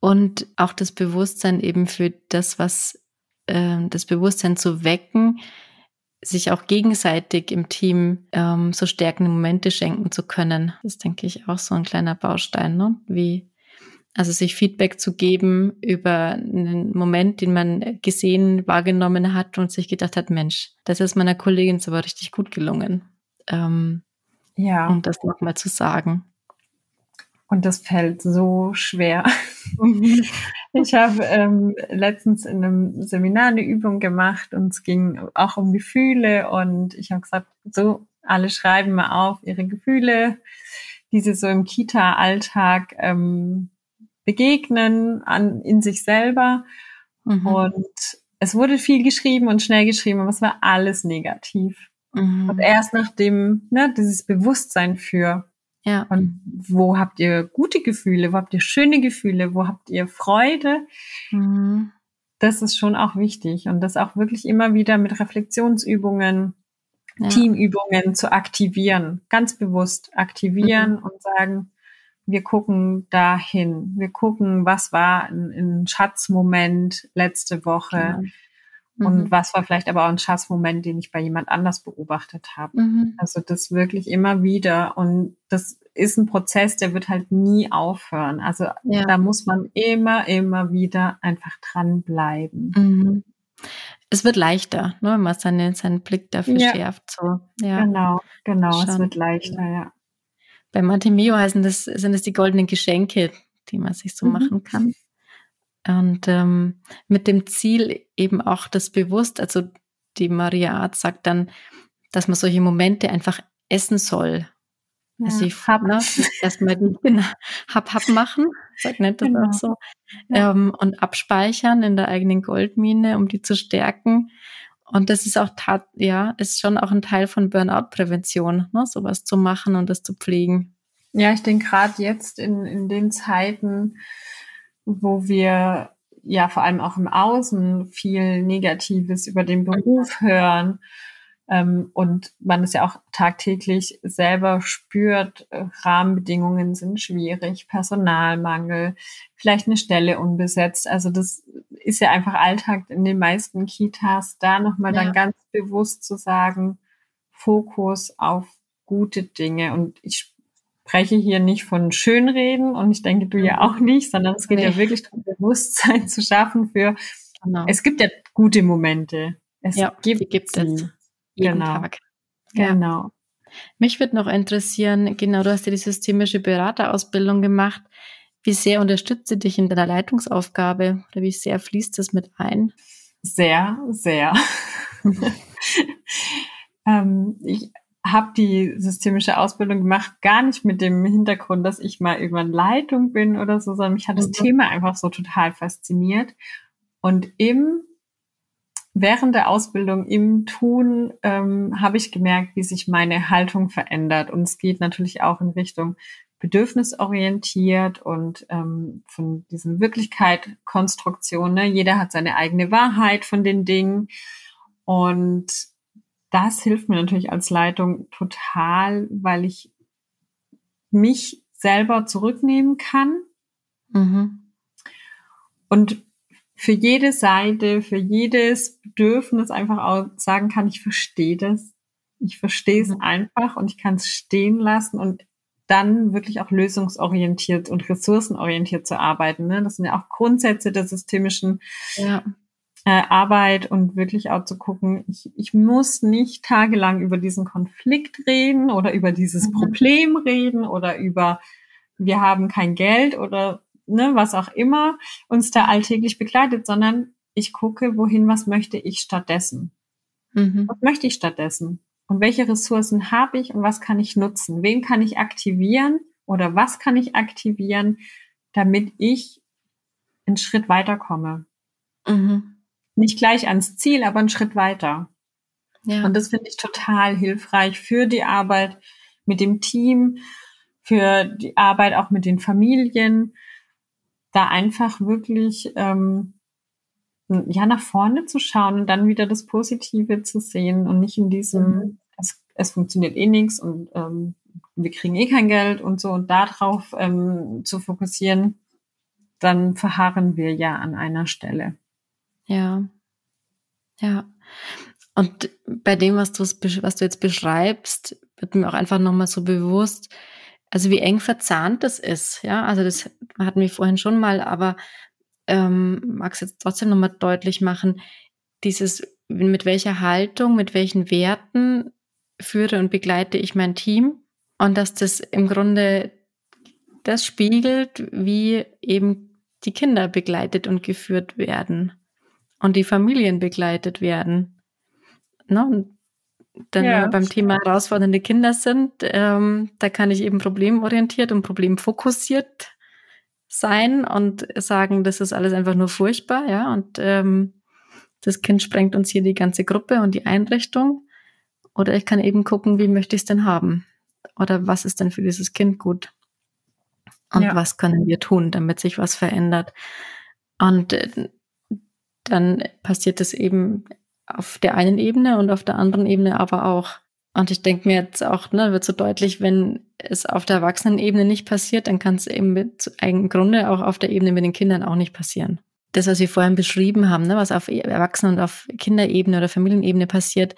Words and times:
Und 0.00 0.46
auch 0.56 0.72
das 0.72 0.92
Bewusstsein 0.92 1.60
eben 1.60 1.86
für 1.86 2.10
das, 2.28 2.58
was 2.58 3.02
äh, 3.46 3.88
das 3.88 4.04
Bewusstsein 4.04 4.56
zu 4.56 4.84
wecken, 4.84 5.40
sich 6.22 6.50
auch 6.50 6.66
gegenseitig 6.66 7.50
im 7.50 7.68
Team 7.68 8.26
ähm, 8.32 8.72
so 8.72 8.86
stärkende 8.86 9.30
Momente 9.30 9.70
schenken 9.70 10.10
zu 10.10 10.22
können. 10.22 10.72
Das 10.82 10.98
denke 10.98 11.26
ich 11.26 11.48
auch 11.48 11.58
so 11.58 11.74
ein 11.74 11.84
kleiner 11.84 12.14
Baustein, 12.14 12.76
ne? 12.76 12.96
Wie 13.06 13.50
also 14.16 14.30
sich 14.30 14.54
Feedback 14.54 15.00
zu 15.00 15.16
geben 15.16 15.72
über 15.80 16.30
einen 16.32 16.96
Moment, 16.96 17.40
den 17.40 17.52
man 17.52 17.98
gesehen, 18.00 18.66
wahrgenommen 18.66 19.34
hat 19.34 19.58
und 19.58 19.72
sich 19.72 19.88
gedacht 19.88 20.16
hat, 20.16 20.30
Mensch, 20.30 20.70
das 20.84 21.00
ist 21.00 21.16
meiner 21.16 21.34
Kollegin 21.34 21.80
aber 21.86 22.04
richtig 22.04 22.30
gut 22.30 22.50
gelungen. 22.50 23.02
Ähm, 23.48 24.02
ja. 24.56 24.86
Und 24.86 25.06
das 25.06 25.22
nochmal 25.24 25.54
zu 25.54 25.68
sagen. 25.68 26.24
Und 27.48 27.64
das 27.64 27.78
fällt 27.78 28.22
so 28.22 28.72
schwer. 28.74 29.24
Ich 30.76 30.92
habe 30.92 31.22
ähm, 31.22 31.76
letztens 31.88 32.44
in 32.44 32.64
einem 32.64 33.02
Seminar 33.04 33.46
eine 33.46 33.62
Übung 33.62 34.00
gemacht 34.00 34.52
und 34.54 34.72
es 34.72 34.82
ging 34.82 35.20
auch 35.32 35.56
um 35.56 35.72
Gefühle 35.72 36.50
und 36.50 36.94
ich 36.94 37.12
habe 37.12 37.20
gesagt, 37.20 37.46
so, 37.70 38.08
alle 38.22 38.50
schreiben 38.50 38.90
mal 38.90 39.28
auf 39.28 39.38
ihre 39.44 39.68
Gefühle, 39.68 40.38
die 41.12 41.20
sie 41.20 41.34
so 41.34 41.46
im 41.46 41.62
Kita-Alltag 41.62 42.96
ähm, 42.98 43.70
begegnen 44.24 45.22
an, 45.22 45.60
in 45.62 45.82
sich 45.82 46.04
selber. 46.04 46.64
Mhm. 47.24 47.46
Und 47.46 47.86
es 48.38 48.54
wurde 48.54 48.78
viel 48.78 49.02
geschrieben 49.02 49.48
und 49.48 49.62
schnell 49.62 49.86
geschrieben, 49.86 50.20
aber 50.20 50.30
es 50.30 50.42
war 50.42 50.58
alles 50.60 51.04
negativ. 51.04 51.90
Mhm. 52.12 52.50
Und 52.50 52.58
erst 52.58 52.92
nachdem 52.92 53.68
ne, 53.70 53.92
dieses 53.96 54.24
Bewusstsein 54.24 54.96
für 54.96 55.48
ja. 55.84 56.06
Und 56.08 56.40
wo 56.46 56.96
habt 56.96 57.20
ihr 57.20 57.44
gute 57.44 57.82
Gefühle? 57.82 58.32
Wo 58.32 58.38
habt 58.38 58.54
ihr 58.54 58.60
schöne 58.60 59.00
Gefühle? 59.00 59.54
Wo 59.54 59.68
habt 59.68 59.90
ihr 59.90 60.08
Freude? 60.08 60.86
Mhm. 61.30 61.92
Das 62.38 62.62
ist 62.62 62.76
schon 62.76 62.96
auch 62.96 63.16
wichtig 63.16 63.68
und 63.68 63.80
das 63.80 63.96
auch 63.96 64.16
wirklich 64.16 64.46
immer 64.46 64.74
wieder 64.74 64.98
mit 64.98 65.20
Reflexionsübungen, 65.20 66.54
ja. 67.18 67.28
Teamübungen 67.28 68.14
zu 68.14 68.32
aktivieren, 68.32 69.20
ganz 69.28 69.56
bewusst 69.58 70.10
aktivieren 70.14 70.92
mhm. 70.92 71.02
und 71.04 71.22
sagen, 71.22 71.70
wir 72.26 72.42
gucken 72.42 73.06
dahin, 73.10 73.94
wir 73.96 74.10
gucken, 74.10 74.64
was 74.64 74.92
war 74.92 75.24
ein, 75.24 75.50
ein 75.50 75.86
Schatzmoment 75.86 77.08
letzte 77.14 77.64
Woche. 77.64 77.96
Ja. 77.96 78.20
Und 78.96 79.24
mhm. 79.24 79.30
was 79.30 79.52
war 79.54 79.64
vielleicht 79.64 79.88
aber 79.88 80.04
auch 80.04 80.08
ein 80.08 80.18
Schatzmoment, 80.18 80.86
den 80.86 80.98
ich 80.98 81.10
bei 81.10 81.20
jemand 81.20 81.48
anders 81.48 81.82
beobachtet 81.82 82.56
habe. 82.56 82.80
Mhm. 82.80 83.14
Also 83.18 83.40
das 83.44 83.72
wirklich 83.72 84.08
immer 84.08 84.42
wieder. 84.44 84.96
Und 84.96 85.36
das 85.48 85.80
ist 85.94 86.16
ein 86.16 86.26
Prozess, 86.26 86.76
der 86.76 86.94
wird 86.94 87.08
halt 87.08 87.32
nie 87.32 87.72
aufhören. 87.72 88.40
Also 88.40 88.66
ja. 88.84 89.02
da 89.04 89.18
muss 89.18 89.46
man 89.46 89.68
immer, 89.74 90.28
immer 90.28 90.70
wieder 90.70 91.18
einfach 91.22 91.56
dranbleiben. 91.72 92.72
Mhm. 92.76 93.24
Es 94.10 94.24
wird 94.24 94.36
leichter, 94.36 94.94
ne, 95.00 95.12
wenn 95.12 95.20
man 95.20 95.34
seine, 95.34 95.74
seinen 95.74 96.02
Blick 96.02 96.30
dafür 96.30 96.56
ja. 96.56 96.70
schärft. 96.70 97.10
So. 97.10 97.40
Ja. 97.60 97.80
Genau, 97.80 98.20
genau, 98.44 98.72
Schon. 98.72 98.88
es 98.88 98.98
wird 98.98 99.14
leichter, 99.16 99.62
ja. 99.62 99.92
Bei 100.74 100.82
Martimeo 100.82 101.36
heißen 101.36 101.62
das, 101.62 101.84
sind 101.84 102.12
das 102.12 102.22
die 102.22 102.32
goldenen 102.32 102.66
Geschenke, 102.66 103.30
die 103.68 103.78
man 103.78 103.94
sich 103.94 104.16
so 104.16 104.26
mhm. 104.26 104.32
machen 104.32 104.64
kann. 104.64 104.92
Und 105.86 106.26
ähm, 106.26 106.80
mit 107.06 107.28
dem 107.28 107.46
Ziel 107.46 108.04
eben 108.16 108.40
auch 108.40 108.66
das 108.66 108.90
bewusst, 108.90 109.38
also 109.38 109.62
die 110.16 110.28
Maria 110.28 110.72
Art 110.72 110.96
sagt 110.96 111.28
dann, 111.28 111.50
dass 112.10 112.26
man 112.26 112.34
solche 112.34 112.60
Momente 112.60 113.08
einfach 113.08 113.38
essen 113.68 113.98
soll. 113.98 114.48
Ja, 115.18 115.26
also 115.26 115.44
ich 115.44 115.66
hab, 115.68 115.82
ne, 115.82 116.00
erstmal 116.42 116.74
die 116.74 116.96
genau, 117.02 117.22
hab, 117.72 117.94
hab 117.94 118.08
machen, 118.08 118.46
sagt 118.76 118.98
nicht 118.98 119.20
das 119.20 119.28
genau. 119.28 119.46
auch 119.46 119.52
so, 119.52 119.76
ja. 120.28 120.50
ähm, 120.50 120.74
und 120.76 121.00
abspeichern 121.00 121.84
in 121.84 121.94
der 121.94 122.08
eigenen 122.08 122.42
Goldmine, 122.42 123.16
um 123.16 123.28
die 123.28 123.42
zu 123.42 123.54
stärken. 123.54 124.30
Und 124.90 125.10
das 125.10 125.26
ist 125.26 125.38
auch 125.38 125.50
tat, 125.56 125.86
ja, 125.94 126.34
ist 126.38 126.60
schon 126.60 126.78
auch 126.78 126.90
ein 126.90 127.02
Teil 127.02 127.26
von 127.26 127.50
Burnout-Prävention, 127.50 128.68
ne, 128.72 128.86
sowas 128.86 129.24
zu 129.24 129.36
machen 129.36 129.76
und 129.76 129.88
das 129.88 130.02
zu 130.02 130.14
pflegen. 130.14 130.76
Ja, 131.12 131.32
ich 131.32 131.42
denke 131.42 131.66
gerade 131.66 132.02
jetzt 132.02 132.38
in, 132.38 132.66
in 132.66 132.88
den 132.88 133.10
Zeiten, 133.10 133.96
wo 134.84 135.26
wir 135.26 135.90
ja 136.22 136.48
vor 136.48 136.62
allem 136.62 136.80
auch 136.80 136.96
im 136.96 137.08
Außen 137.08 137.86
viel 137.92 138.42
Negatives 138.42 139.26
über 139.26 139.44
den 139.44 139.64
Beruf 139.64 140.20
hören 140.20 140.80
ähm, 141.48 141.90
und 141.92 142.32
man 142.38 142.62
es 142.62 142.72
ja 142.72 142.84
auch 142.84 143.00
tagtäglich 143.12 143.98
selber 144.02 144.60
spürt, 144.62 145.46
äh, 145.50 145.64
Rahmenbedingungen 145.82 146.74
sind 146.74 147.00
schwierig, 147.00 147.68
Personalmangel, 147.68 148.94
vielleicht 149.34 149.66
eine 149.66 149.76
Stelle 149.76 150.18
unbesetzt. 150.18 150.88
Also 150.88 151.10
das 151.10 151.42
ist 151.70 152.00
ja 152.00 152.10
einfach 152.10 152.34
Alltag 152.34 152.84
in 152.88 153.04
den 153.04 153.18
meisten 153.18 153.66
Kitas, 153.66 154.38
da 154.38 154.58
nochmal 154.58 154.94
ja. 154.94 155.04
dann 155.04 155.12
ganz 155.12 155.36
bewusst 155.52 156.04
zu 156.04 156.16
sagen, 156.16 156.78
Fokus 157.30 158.18
auf 158.18 158.46
gute 158.86 159.22
Dinge. 159.22 159.74
Und 159.74 159.98
ich 160.02 160.34
spreche 160.86 161.16
hier 161.16 161.40
nicht 161.40 161.64
von 161.64 161.92
Schönreden 161.92 162.74
und 162.74 162.90
ich 162.90 163.02
denke 163.02 163.26
du 163.26 163.38
ja 163.38 163.54
mhm. 163.54 163.58
auch 163.58 163.78
nicht, 163.80 164.10
sondern 164.10 164.34
es 164.36 164.48
geht 164.48 164.58
nee. 164.58 164.64
ja 164.64 164.76
wirklich 164.76 165.02
darum, 165.02 165.24
Bewusstsein 165.24 166.08
zu 166.08 166.22
schaffen 166.22 166.70
für, 166.70 166.94
genau. 167.42 167.66
es 167.68 167.82
gibt 167.82 168.00
ja 168.00 168.08
gute 168.32 168.62
Momente. 168.62 169.36
Es 169.60 169.76
ja, 169.76 169.94
gibt, 170.02 170.20
die 170.20 170.28
gibt 170.28 170.56
es 170.56 170.92
jeden 171.34 171.60
genau. 171.60 171.78
Tag. 171.80 171.98
Ja. 172.54 172.72
Genau. 172.72 173.10
Mich 173.78 174.00
würde 174.00 174.16
noch 174.16 174.26
interessieren, 174.26 175.16
genau, 175.16 175.42
du 175.42 175.50
hast 175.50 175.66
ja 175.66 175.70
die 175.70 175.76
systemische 175.76 176.40
Beraterausbildung 176.40 177.42
gemacht. 177.42 177.82
Wie 178.42 178.52
sehr 178.52 178.80
unterstützt 178.80 179.28
sie 179.28 179.38
dich 179.38 179.58
in 179.58 179.68
deiner 179.68 179.86
Leitungsaufgabe 179.86 181.04
oder 181.10 181.22
wie 181.22 181.32
sehr 181.32 181.58
fließt 181.58 181.98
das 181.98 182.12
mit 182.12 182.30
ein? 182.36 182.72
Sehr, 183.22 183.78
sehr. 183.90 184.34
ähm, 186.86 187.38
ich 187.42 187.70
habe 188.06 188.32
die 188.36 188.74
systemische 188.76 189.38
Ausbildung 189.38 189.78
gemacht, 189.78 190.20
gar 190.20 190.42
nicht 190.42 190.64
mit 190.64 190.82
dem 190.82 191.04
Hintergrund, 191.06 191.64
dass 191.64 191.78
ich 191.78 192.00
mal 192.00 192.18
irgendwann 192.18 192.52
Leitung 192.52 193.12
bin 193.12 193.38
oder 193.38 193.60
so, 193.60 193.74
sondern 193.74 193.94
mich 193.94 194.08
hat 194.08 194.18
das 194.18 194.28
mhm. 194.28 194.32
Thema 194.32 194.68
einfach 194.68 194.94
so 194.94 195.08
total 195.08 195.52
fasziniert. 195.52 196.34
Und 197.00 197.28
im 197.38 197.82
während 198.94 199.34
der 199.34 199.48
Ausbildung 199.48 200.06
im 200.06 200.46
Tun 200.46 201.12
ähm, 201.22 201.80
habe 201.80 201.96
ich 201.96 202.12
gemerkt, 202.12 202.54
wie 202.54 202.62
sich 202.62 202.88
meine 202.88 203.28
Haltung 203.28 203.68
verändert. 203.68 204.30
Und 204.30 204.42
es 204.42 204.56
geht 204.56 204.80
natürlich 204.80 205.20
auch 205.20 205.40
in 205.40 205.50
Richtung 205.50 205.96
bedürfnisorientiert 206.38 208.02
und 208.02 208.46
ähm, 208.48 209.02
von 209.08 209.46
diesen 209.50 209.80
Wirklichkeitkonstruktionen. 209.80 211.54
Ne? 211.54 211.66
Jeder 211.66 211.98
hat 211.98 212.12
seine 212.12 212.36
eigene 212.36 212.70
Wahrheit 212.70 213.24
von 213.24 213.42
den 213.42 213.64
Dingen. 213.64 214.08
Und 214.84 215.52
das 216.30 216.62
hilft 216.62 216.88
mir 216.88 216.96
natürlich 216.96 217.32
als 217.32 217.50
Leitung 217.50 218.08
total, 218.10 219.08
weil 219.10 219.44
ich 219.44 219.72
mich 220.90 221.42
selber 221.52 222.06
zurücknehmen 222.06 222.76
kann. 222.76 223.22
Mhm. 223.88 224.52
Und 225.68 226.03
für 226.64 226.72
jede 226.72 227.12
Seite, 227.12 227.82
für 227.82 227.98
jedes 227.98 228.80
Bedürfnis 228.80 229.50
einfach 229.50 229.78
auch 229.78 230.06
sagen 230.16 230.48
kann, 230.48 230.66
ich 230.66 230.82
verstehe 230.82 231.36
das. 231.36 231.72
Ich 232.18 232.38
verstehe 232.38 232.80
es 232.80 232.88
mhm. 232.88 233.00
einfach 233.02 233.56
und 233.56 233.70
ich 233.70 233.76
kann 233.76 233.96
es 233.96 234.06
stehen 234.06 234.58
lassen 234.58 234.98
und 234.98 235.26
dann 235.66 236.14
wirklich 236.14 236.40
auch 236.40 236.50
lösungsorientiert 236.50 237.68
und 237.68 237.88
ressourcenorientiert 237.88 238.86
zu 238.86 238.98
arbeiten. 238.98 239.46
Ne? 239.46 239.62
Das 239.62 239.76
sind 239.76 239.84
ja 239.84 239.98
auch 239.98 240.08
Grundsätze 240.08 240.72
der 240.72 240.86
systemischen 240.86 241.60
ja. 241.96 242.24
äh, 242.86 243.02
Arbeit 243.10 243.70
und 243.70 243.94
wirklich 243.94 244.30
auch 244.30 244.46
zu 244.46 244.56
gucken, 244.56 245.04
ich, 245.06 245.30
ich 245.36 245.52
muss 245.52 246.00
nicht 246.00 246.46
tagelang 246.46 247.02
über 247.02 247.18
diesen 247.18 247.44
Konflikt 247.44 248.26
reden 248.26 248.70
oder 248.70 248.94
über 248.94 249.12
dieses 249.12 249.48
mhm. 249.48 249.52
Problem 249.52 250.16
reden 250.16 250.64
oder 250.64 250.96
über 250.96 251.40
wir 251.98 252.20
haben 252.20 252.48
kein 252.48 252.74
Geld 252.74 253.18
oder 253.18 253.63
ne, 253.86 254.12
was 254.14 254.34
auch 254.34 254.48
immer 254.48 254.98
uns 255.28 255.50
da 255.50 255.66
alltäglich 255.66 256.18
begleitet, 256.18 256.66
sondern 256.66 257.14
ich 257.34 257.52
gucke, 257.52 257.96
wohin, 257.96 258.28
was 258.28 258.46
möchte 258.46 258.78
ich 258.78 259.00
stattdessen? 259.00 259.72
Mhm. 260.32 260.68
Was 260.68 260.80
möchte 260.80 261.06
ich 261.06 261.14
stattdessen? 261.14 261.84
Und 262.06 262.20
welche 262.20 262.46
Ressourcen 262.48 263.10
habe 263.10 263.38
ich 263.38 263.54
und 263.54 263.62
was 263.62 263.80
kann 263.80 263.98
ich 263.98 264.16
nutzen? 264.16 264.62
Wen 264.62 264.82
kann 264.82 265.02
ich 265.02 265.18
aktivieren 265.18 266.00
oder 266.26 266.54
was 266.54 266.78
kann 266.78 266.96
ich 266.96 267.14
aktivieren, 267.14 267.98
damit 268.52 268.92
ich 268.98 269.42
einen 270.26 270.36
Schritt 270.36 270.68
weiterkomme? 270.68 271.46
Mhm. 272.06 272.62
Nicht 272.96 273.18
gleich 273.18 273.48
ans 273.48 273.76
Ziel, 273.76 274.04
aber 274.04 274.20
einen 274.20 274.28
Schritt 274.28 274.54
weiter. 274.54 275.10
Ja. 275.84 276.04
Und 276.04 276.14
das 276.14 276.28
finde 276.28 276.48
ich 276.48 276.56
total 276.56 277.16
hilfreich 277.16 277.80
für 277.80 278.06
die 278.06 278.22
Arbeit 278.22 278.78
mit 279.26 279.40
dem 279.40 279.60
Team, 279.60 280.18
für 280.82 281.24
die 281.24 281.56
Arbeit 281.56 281.94
auch 281.94 282.10
mit 282.10 282.24
den 282.24 282.38
Familien 282.38 283.34
da 284.34 284.48
einfach 284.48 285.00
wirklich 285.00 285.72
ähm, 285.76 286.34
ja 287.28 287.66
nach 287.66 287.80
vorne 287.80 288.26
zu 288.26 288.38
schauen 288.38 288.80
und 288.80 288.86
dann 288.88 289.06
wieder 289.06 289.26
das 289.26 289.46
Positive 289.46 290.22
zu 290.22 290.40
sehen 290.40 290.86
und 290.86 291.00
nicht 291.00 291.16
in 291.16 291.30
diesem, 291.30 291.76
mhm. 291.76 291.98
es, 292.18 292.42
es 292.54 292.72
funktioniert 292.72 293.16
eh 293.16 293.26
nichts 293.26 293.60
und 293.60 293.88
ähm, 293.94 294.34
wir 294.76 294.90
kriegen 294.90 295.14
eh 295.14 295.28
kein 295.28 295.48
Geld 295.48 295.80
und 295.80 296.00
so 296.00 296.10
und 296.10 296.28
darauf 296.28 296.94
ähm, 296.98 297.64
zu 297.64 297.78
fokussieren, 297.78 298.58
dann 299.38 299.76
verharren 299.76 300.36
wir 300.36 300.52
ja 300.52 300.76
an 300.76 300.96
einer 300.96 301.26
Stelle. 301.28 301.76
Ja, 302.46 302.84
ja. 304.00 304.28
Und 305.14 305.48
bei 305.66 305.94
dem, 305.94 306.16
was 306.16 306.32
du, 306.32 306.42
was 306.42 306.96
du 306.96 307.04
jetzt 307.04 307.20
beschreibst, 307.20 308.18
wird 308.36 308.56
mir 308.56 308.68
auch 308.68 308.74
einfach 308.74 308.98
nochmal 308.98 309.28
so 309.28 309.44
bewusst, 309.44 310.12
also 310.74 310.90
wie 310.90 310.98
eng 310.98 311.20
verzahnt 311.20 311.84
das 311.84 312.00
ist. 312.00 312.42
Ja, 312.42 312.64
also 312.64 312.82
das 312.82 313.08
hatten 313.38 313.60
wir 313.60 313.70
vorhin 313.70 313.96
schon 313.96 314.18
mal, 314.18 314.40
aber 314.40 314.76
ähm, 315.46 316.02
mag 316.04 316.32
es 316.32 316.40
jetzt 316.40 316.60
trotzdem 316.60 316.88
nochmal 316.88 317.14
deutlich 317.16 317.60
machen, 317.60 318.00
dieses, 318.64 319.06
mit 319.28 319.64
welcher 319.66 320.00
Haltung, 320.00 320.56
mit 320.56 320.74
welchen 320.74 321.12
Werten 321.12 321.92
führe 322.40 322.80
und 322.80 322.90
begleite 322.90 323.38
ich 323.38 323.54
mein 323.54 323.76
Team 323.76 324.24
und 324.58 324.76
dass 324.76 324.94
das 324.94 325.20
im 325.20 325.46
Grunde 325.46 326.10
das 327.04 327.24
spiegelt, 327.24 328.08
wie 328.10 328.64
eben 328.82 329.40
die 329.64 329.72
Kinder 329.72 330.08
begleitet 330.08 330.66
und 330.66 330.82
geführt 330.82 331.38
werden 331.38 331.92
und 332.58 332.74
die 332.74 332.82
Familien 332.82 333.38
begleitet 333.38 334.00
werden. 334.00 334.60
Ne? 335.46 335.88
Dann 336.70 336.84
ja. 336.84 337.06
beim 337.08 337.28
Thema 337.28 337.58
herausfordernde 337.64 338.20
Kinder 338.20 338.54
sind, 338.54 338.92
ähm, 339.00 339.70
da 339.80 339.88
kann 339.90 340.12
ich 340.12 340.22
eben 340.22 340.38
problemorientiert 340.38 341.32
und 341.32 341.42
problemfokussiert 341.42 342.70
sein 343.48 344.04
und 344.04 344.46
sagen, 344.56 345.02
das 345.02 345.20
ist 345.20 345.32
alles 345.32 345.52
einfach 345.52 345.74
nur 345.74 345.88
furchtbar, 345.88 346.48
ja, 346.48 346.72
und 346.72 346.98
ähm, 347.00 347.54
das 348.20 348.40
Kind 348.40 348.62
sprengt 348.62 348.96
uns 348.96 349.10
hier 349.10 349.22
die 349.22 349.34
ganze 349.34 349.64
Gruppe 349.64 350.00
und 350.00 350.14
die 350.14 350.26
Einrichtung. 350.26 351.06
Oder 351.74 351.94
ich 351.94 352.06
kann 352.06 352.20
eben 352.20 352.44
gucken, 352.44 352.78
wie 352.78 352.88
möchte 352.88 353.16
ich 353.16 353.22
es 353.22 353.26
denn 353.26 353.44
haben? 353.44 353.84
Oder 354.36 354.66
was 354.66 354.84
ist 354.84 355.00
denn 355.00 355.10
für 355.10 355.22
dieses 355.22 355.52
Kind 355.52 355.78
gut? 355.78 356.12
Und 357.32 357.42
ja. 357.42 357.54
was 357.54 357.76
können 357.76 358.06
wir 358.06 358.20
tun, 358.20 358.50
damit 358.50 358.80
sich 358.80 358.96
was 358.96 359.14
verändert? 359.14 359.74
Und 360.58 360.92
äh, 360.94 361.28
dann 362.22 362.62
passiert 362.82 363.20
es 363.20 363.34
eben 363.34 363.84
auf 364.26 364.58
der 364.58 364.74
einen 364.76 364.98
Ebene 364.98 365.38
und 365.38 365.50
auf 365.50 365.64
der 365.64 365.76
anderen 365.76 366.06
Ebene 366.06 366.40
aber 366.40 366.66
auch. 366.66 366.98
Und 367.36 367.50
ich 367.50 367.62
denke 367.62 367.88
mir 367.88 367.96
jetzt 367.96 368.24
auch, 368.24 368.52
ne, 368.52 368.70
wird 368.72 368.84
so 368.84 368.92
deutlich, 368.92 369.40
wenn 369.40 369.80
es 369.98 370.24
auf 370.24 370.44
der 370.44 370.56
Erwachsenenebene 370.56 371.24
nicht 371.24 371.48
passiert, 371.48 371.88
dann 371.88 371.98
kann 371.98 372.14
es 372.14 372.26
eben 372.26 372.52
mit, 372.52 372.92
im 373.00 373.28
Grunde 373.28 373.70
auch 373.70 373.80
auf 373.80 373.98
der 373.98 374.10
Ebene 374.10 374.32
mit 374.32 374.44
den 374.44 374.52
Kindern 374.52 374.84
auch 374.84 374.94
nicht 374.94 375.12
passieren. 375.12 375.60
Das, 375.92 376.06
was 376.06 376.20
wir 376.20 376.28
vorhin 376.28 376.54
beschrieben 376.54 377.10
haben, 377.10 377.26
ne, 377.26 377.36
was 377.36 377.52
auf 377.52 377.68
Erwachsenen- 377.68 378.34
und 378.34 378.40
auf 378.40 378.66
Kinderebene 378.78 379.38
oder 379.38 379.48
Familienebene 379.48 380.06
passiert, 380.06 380.54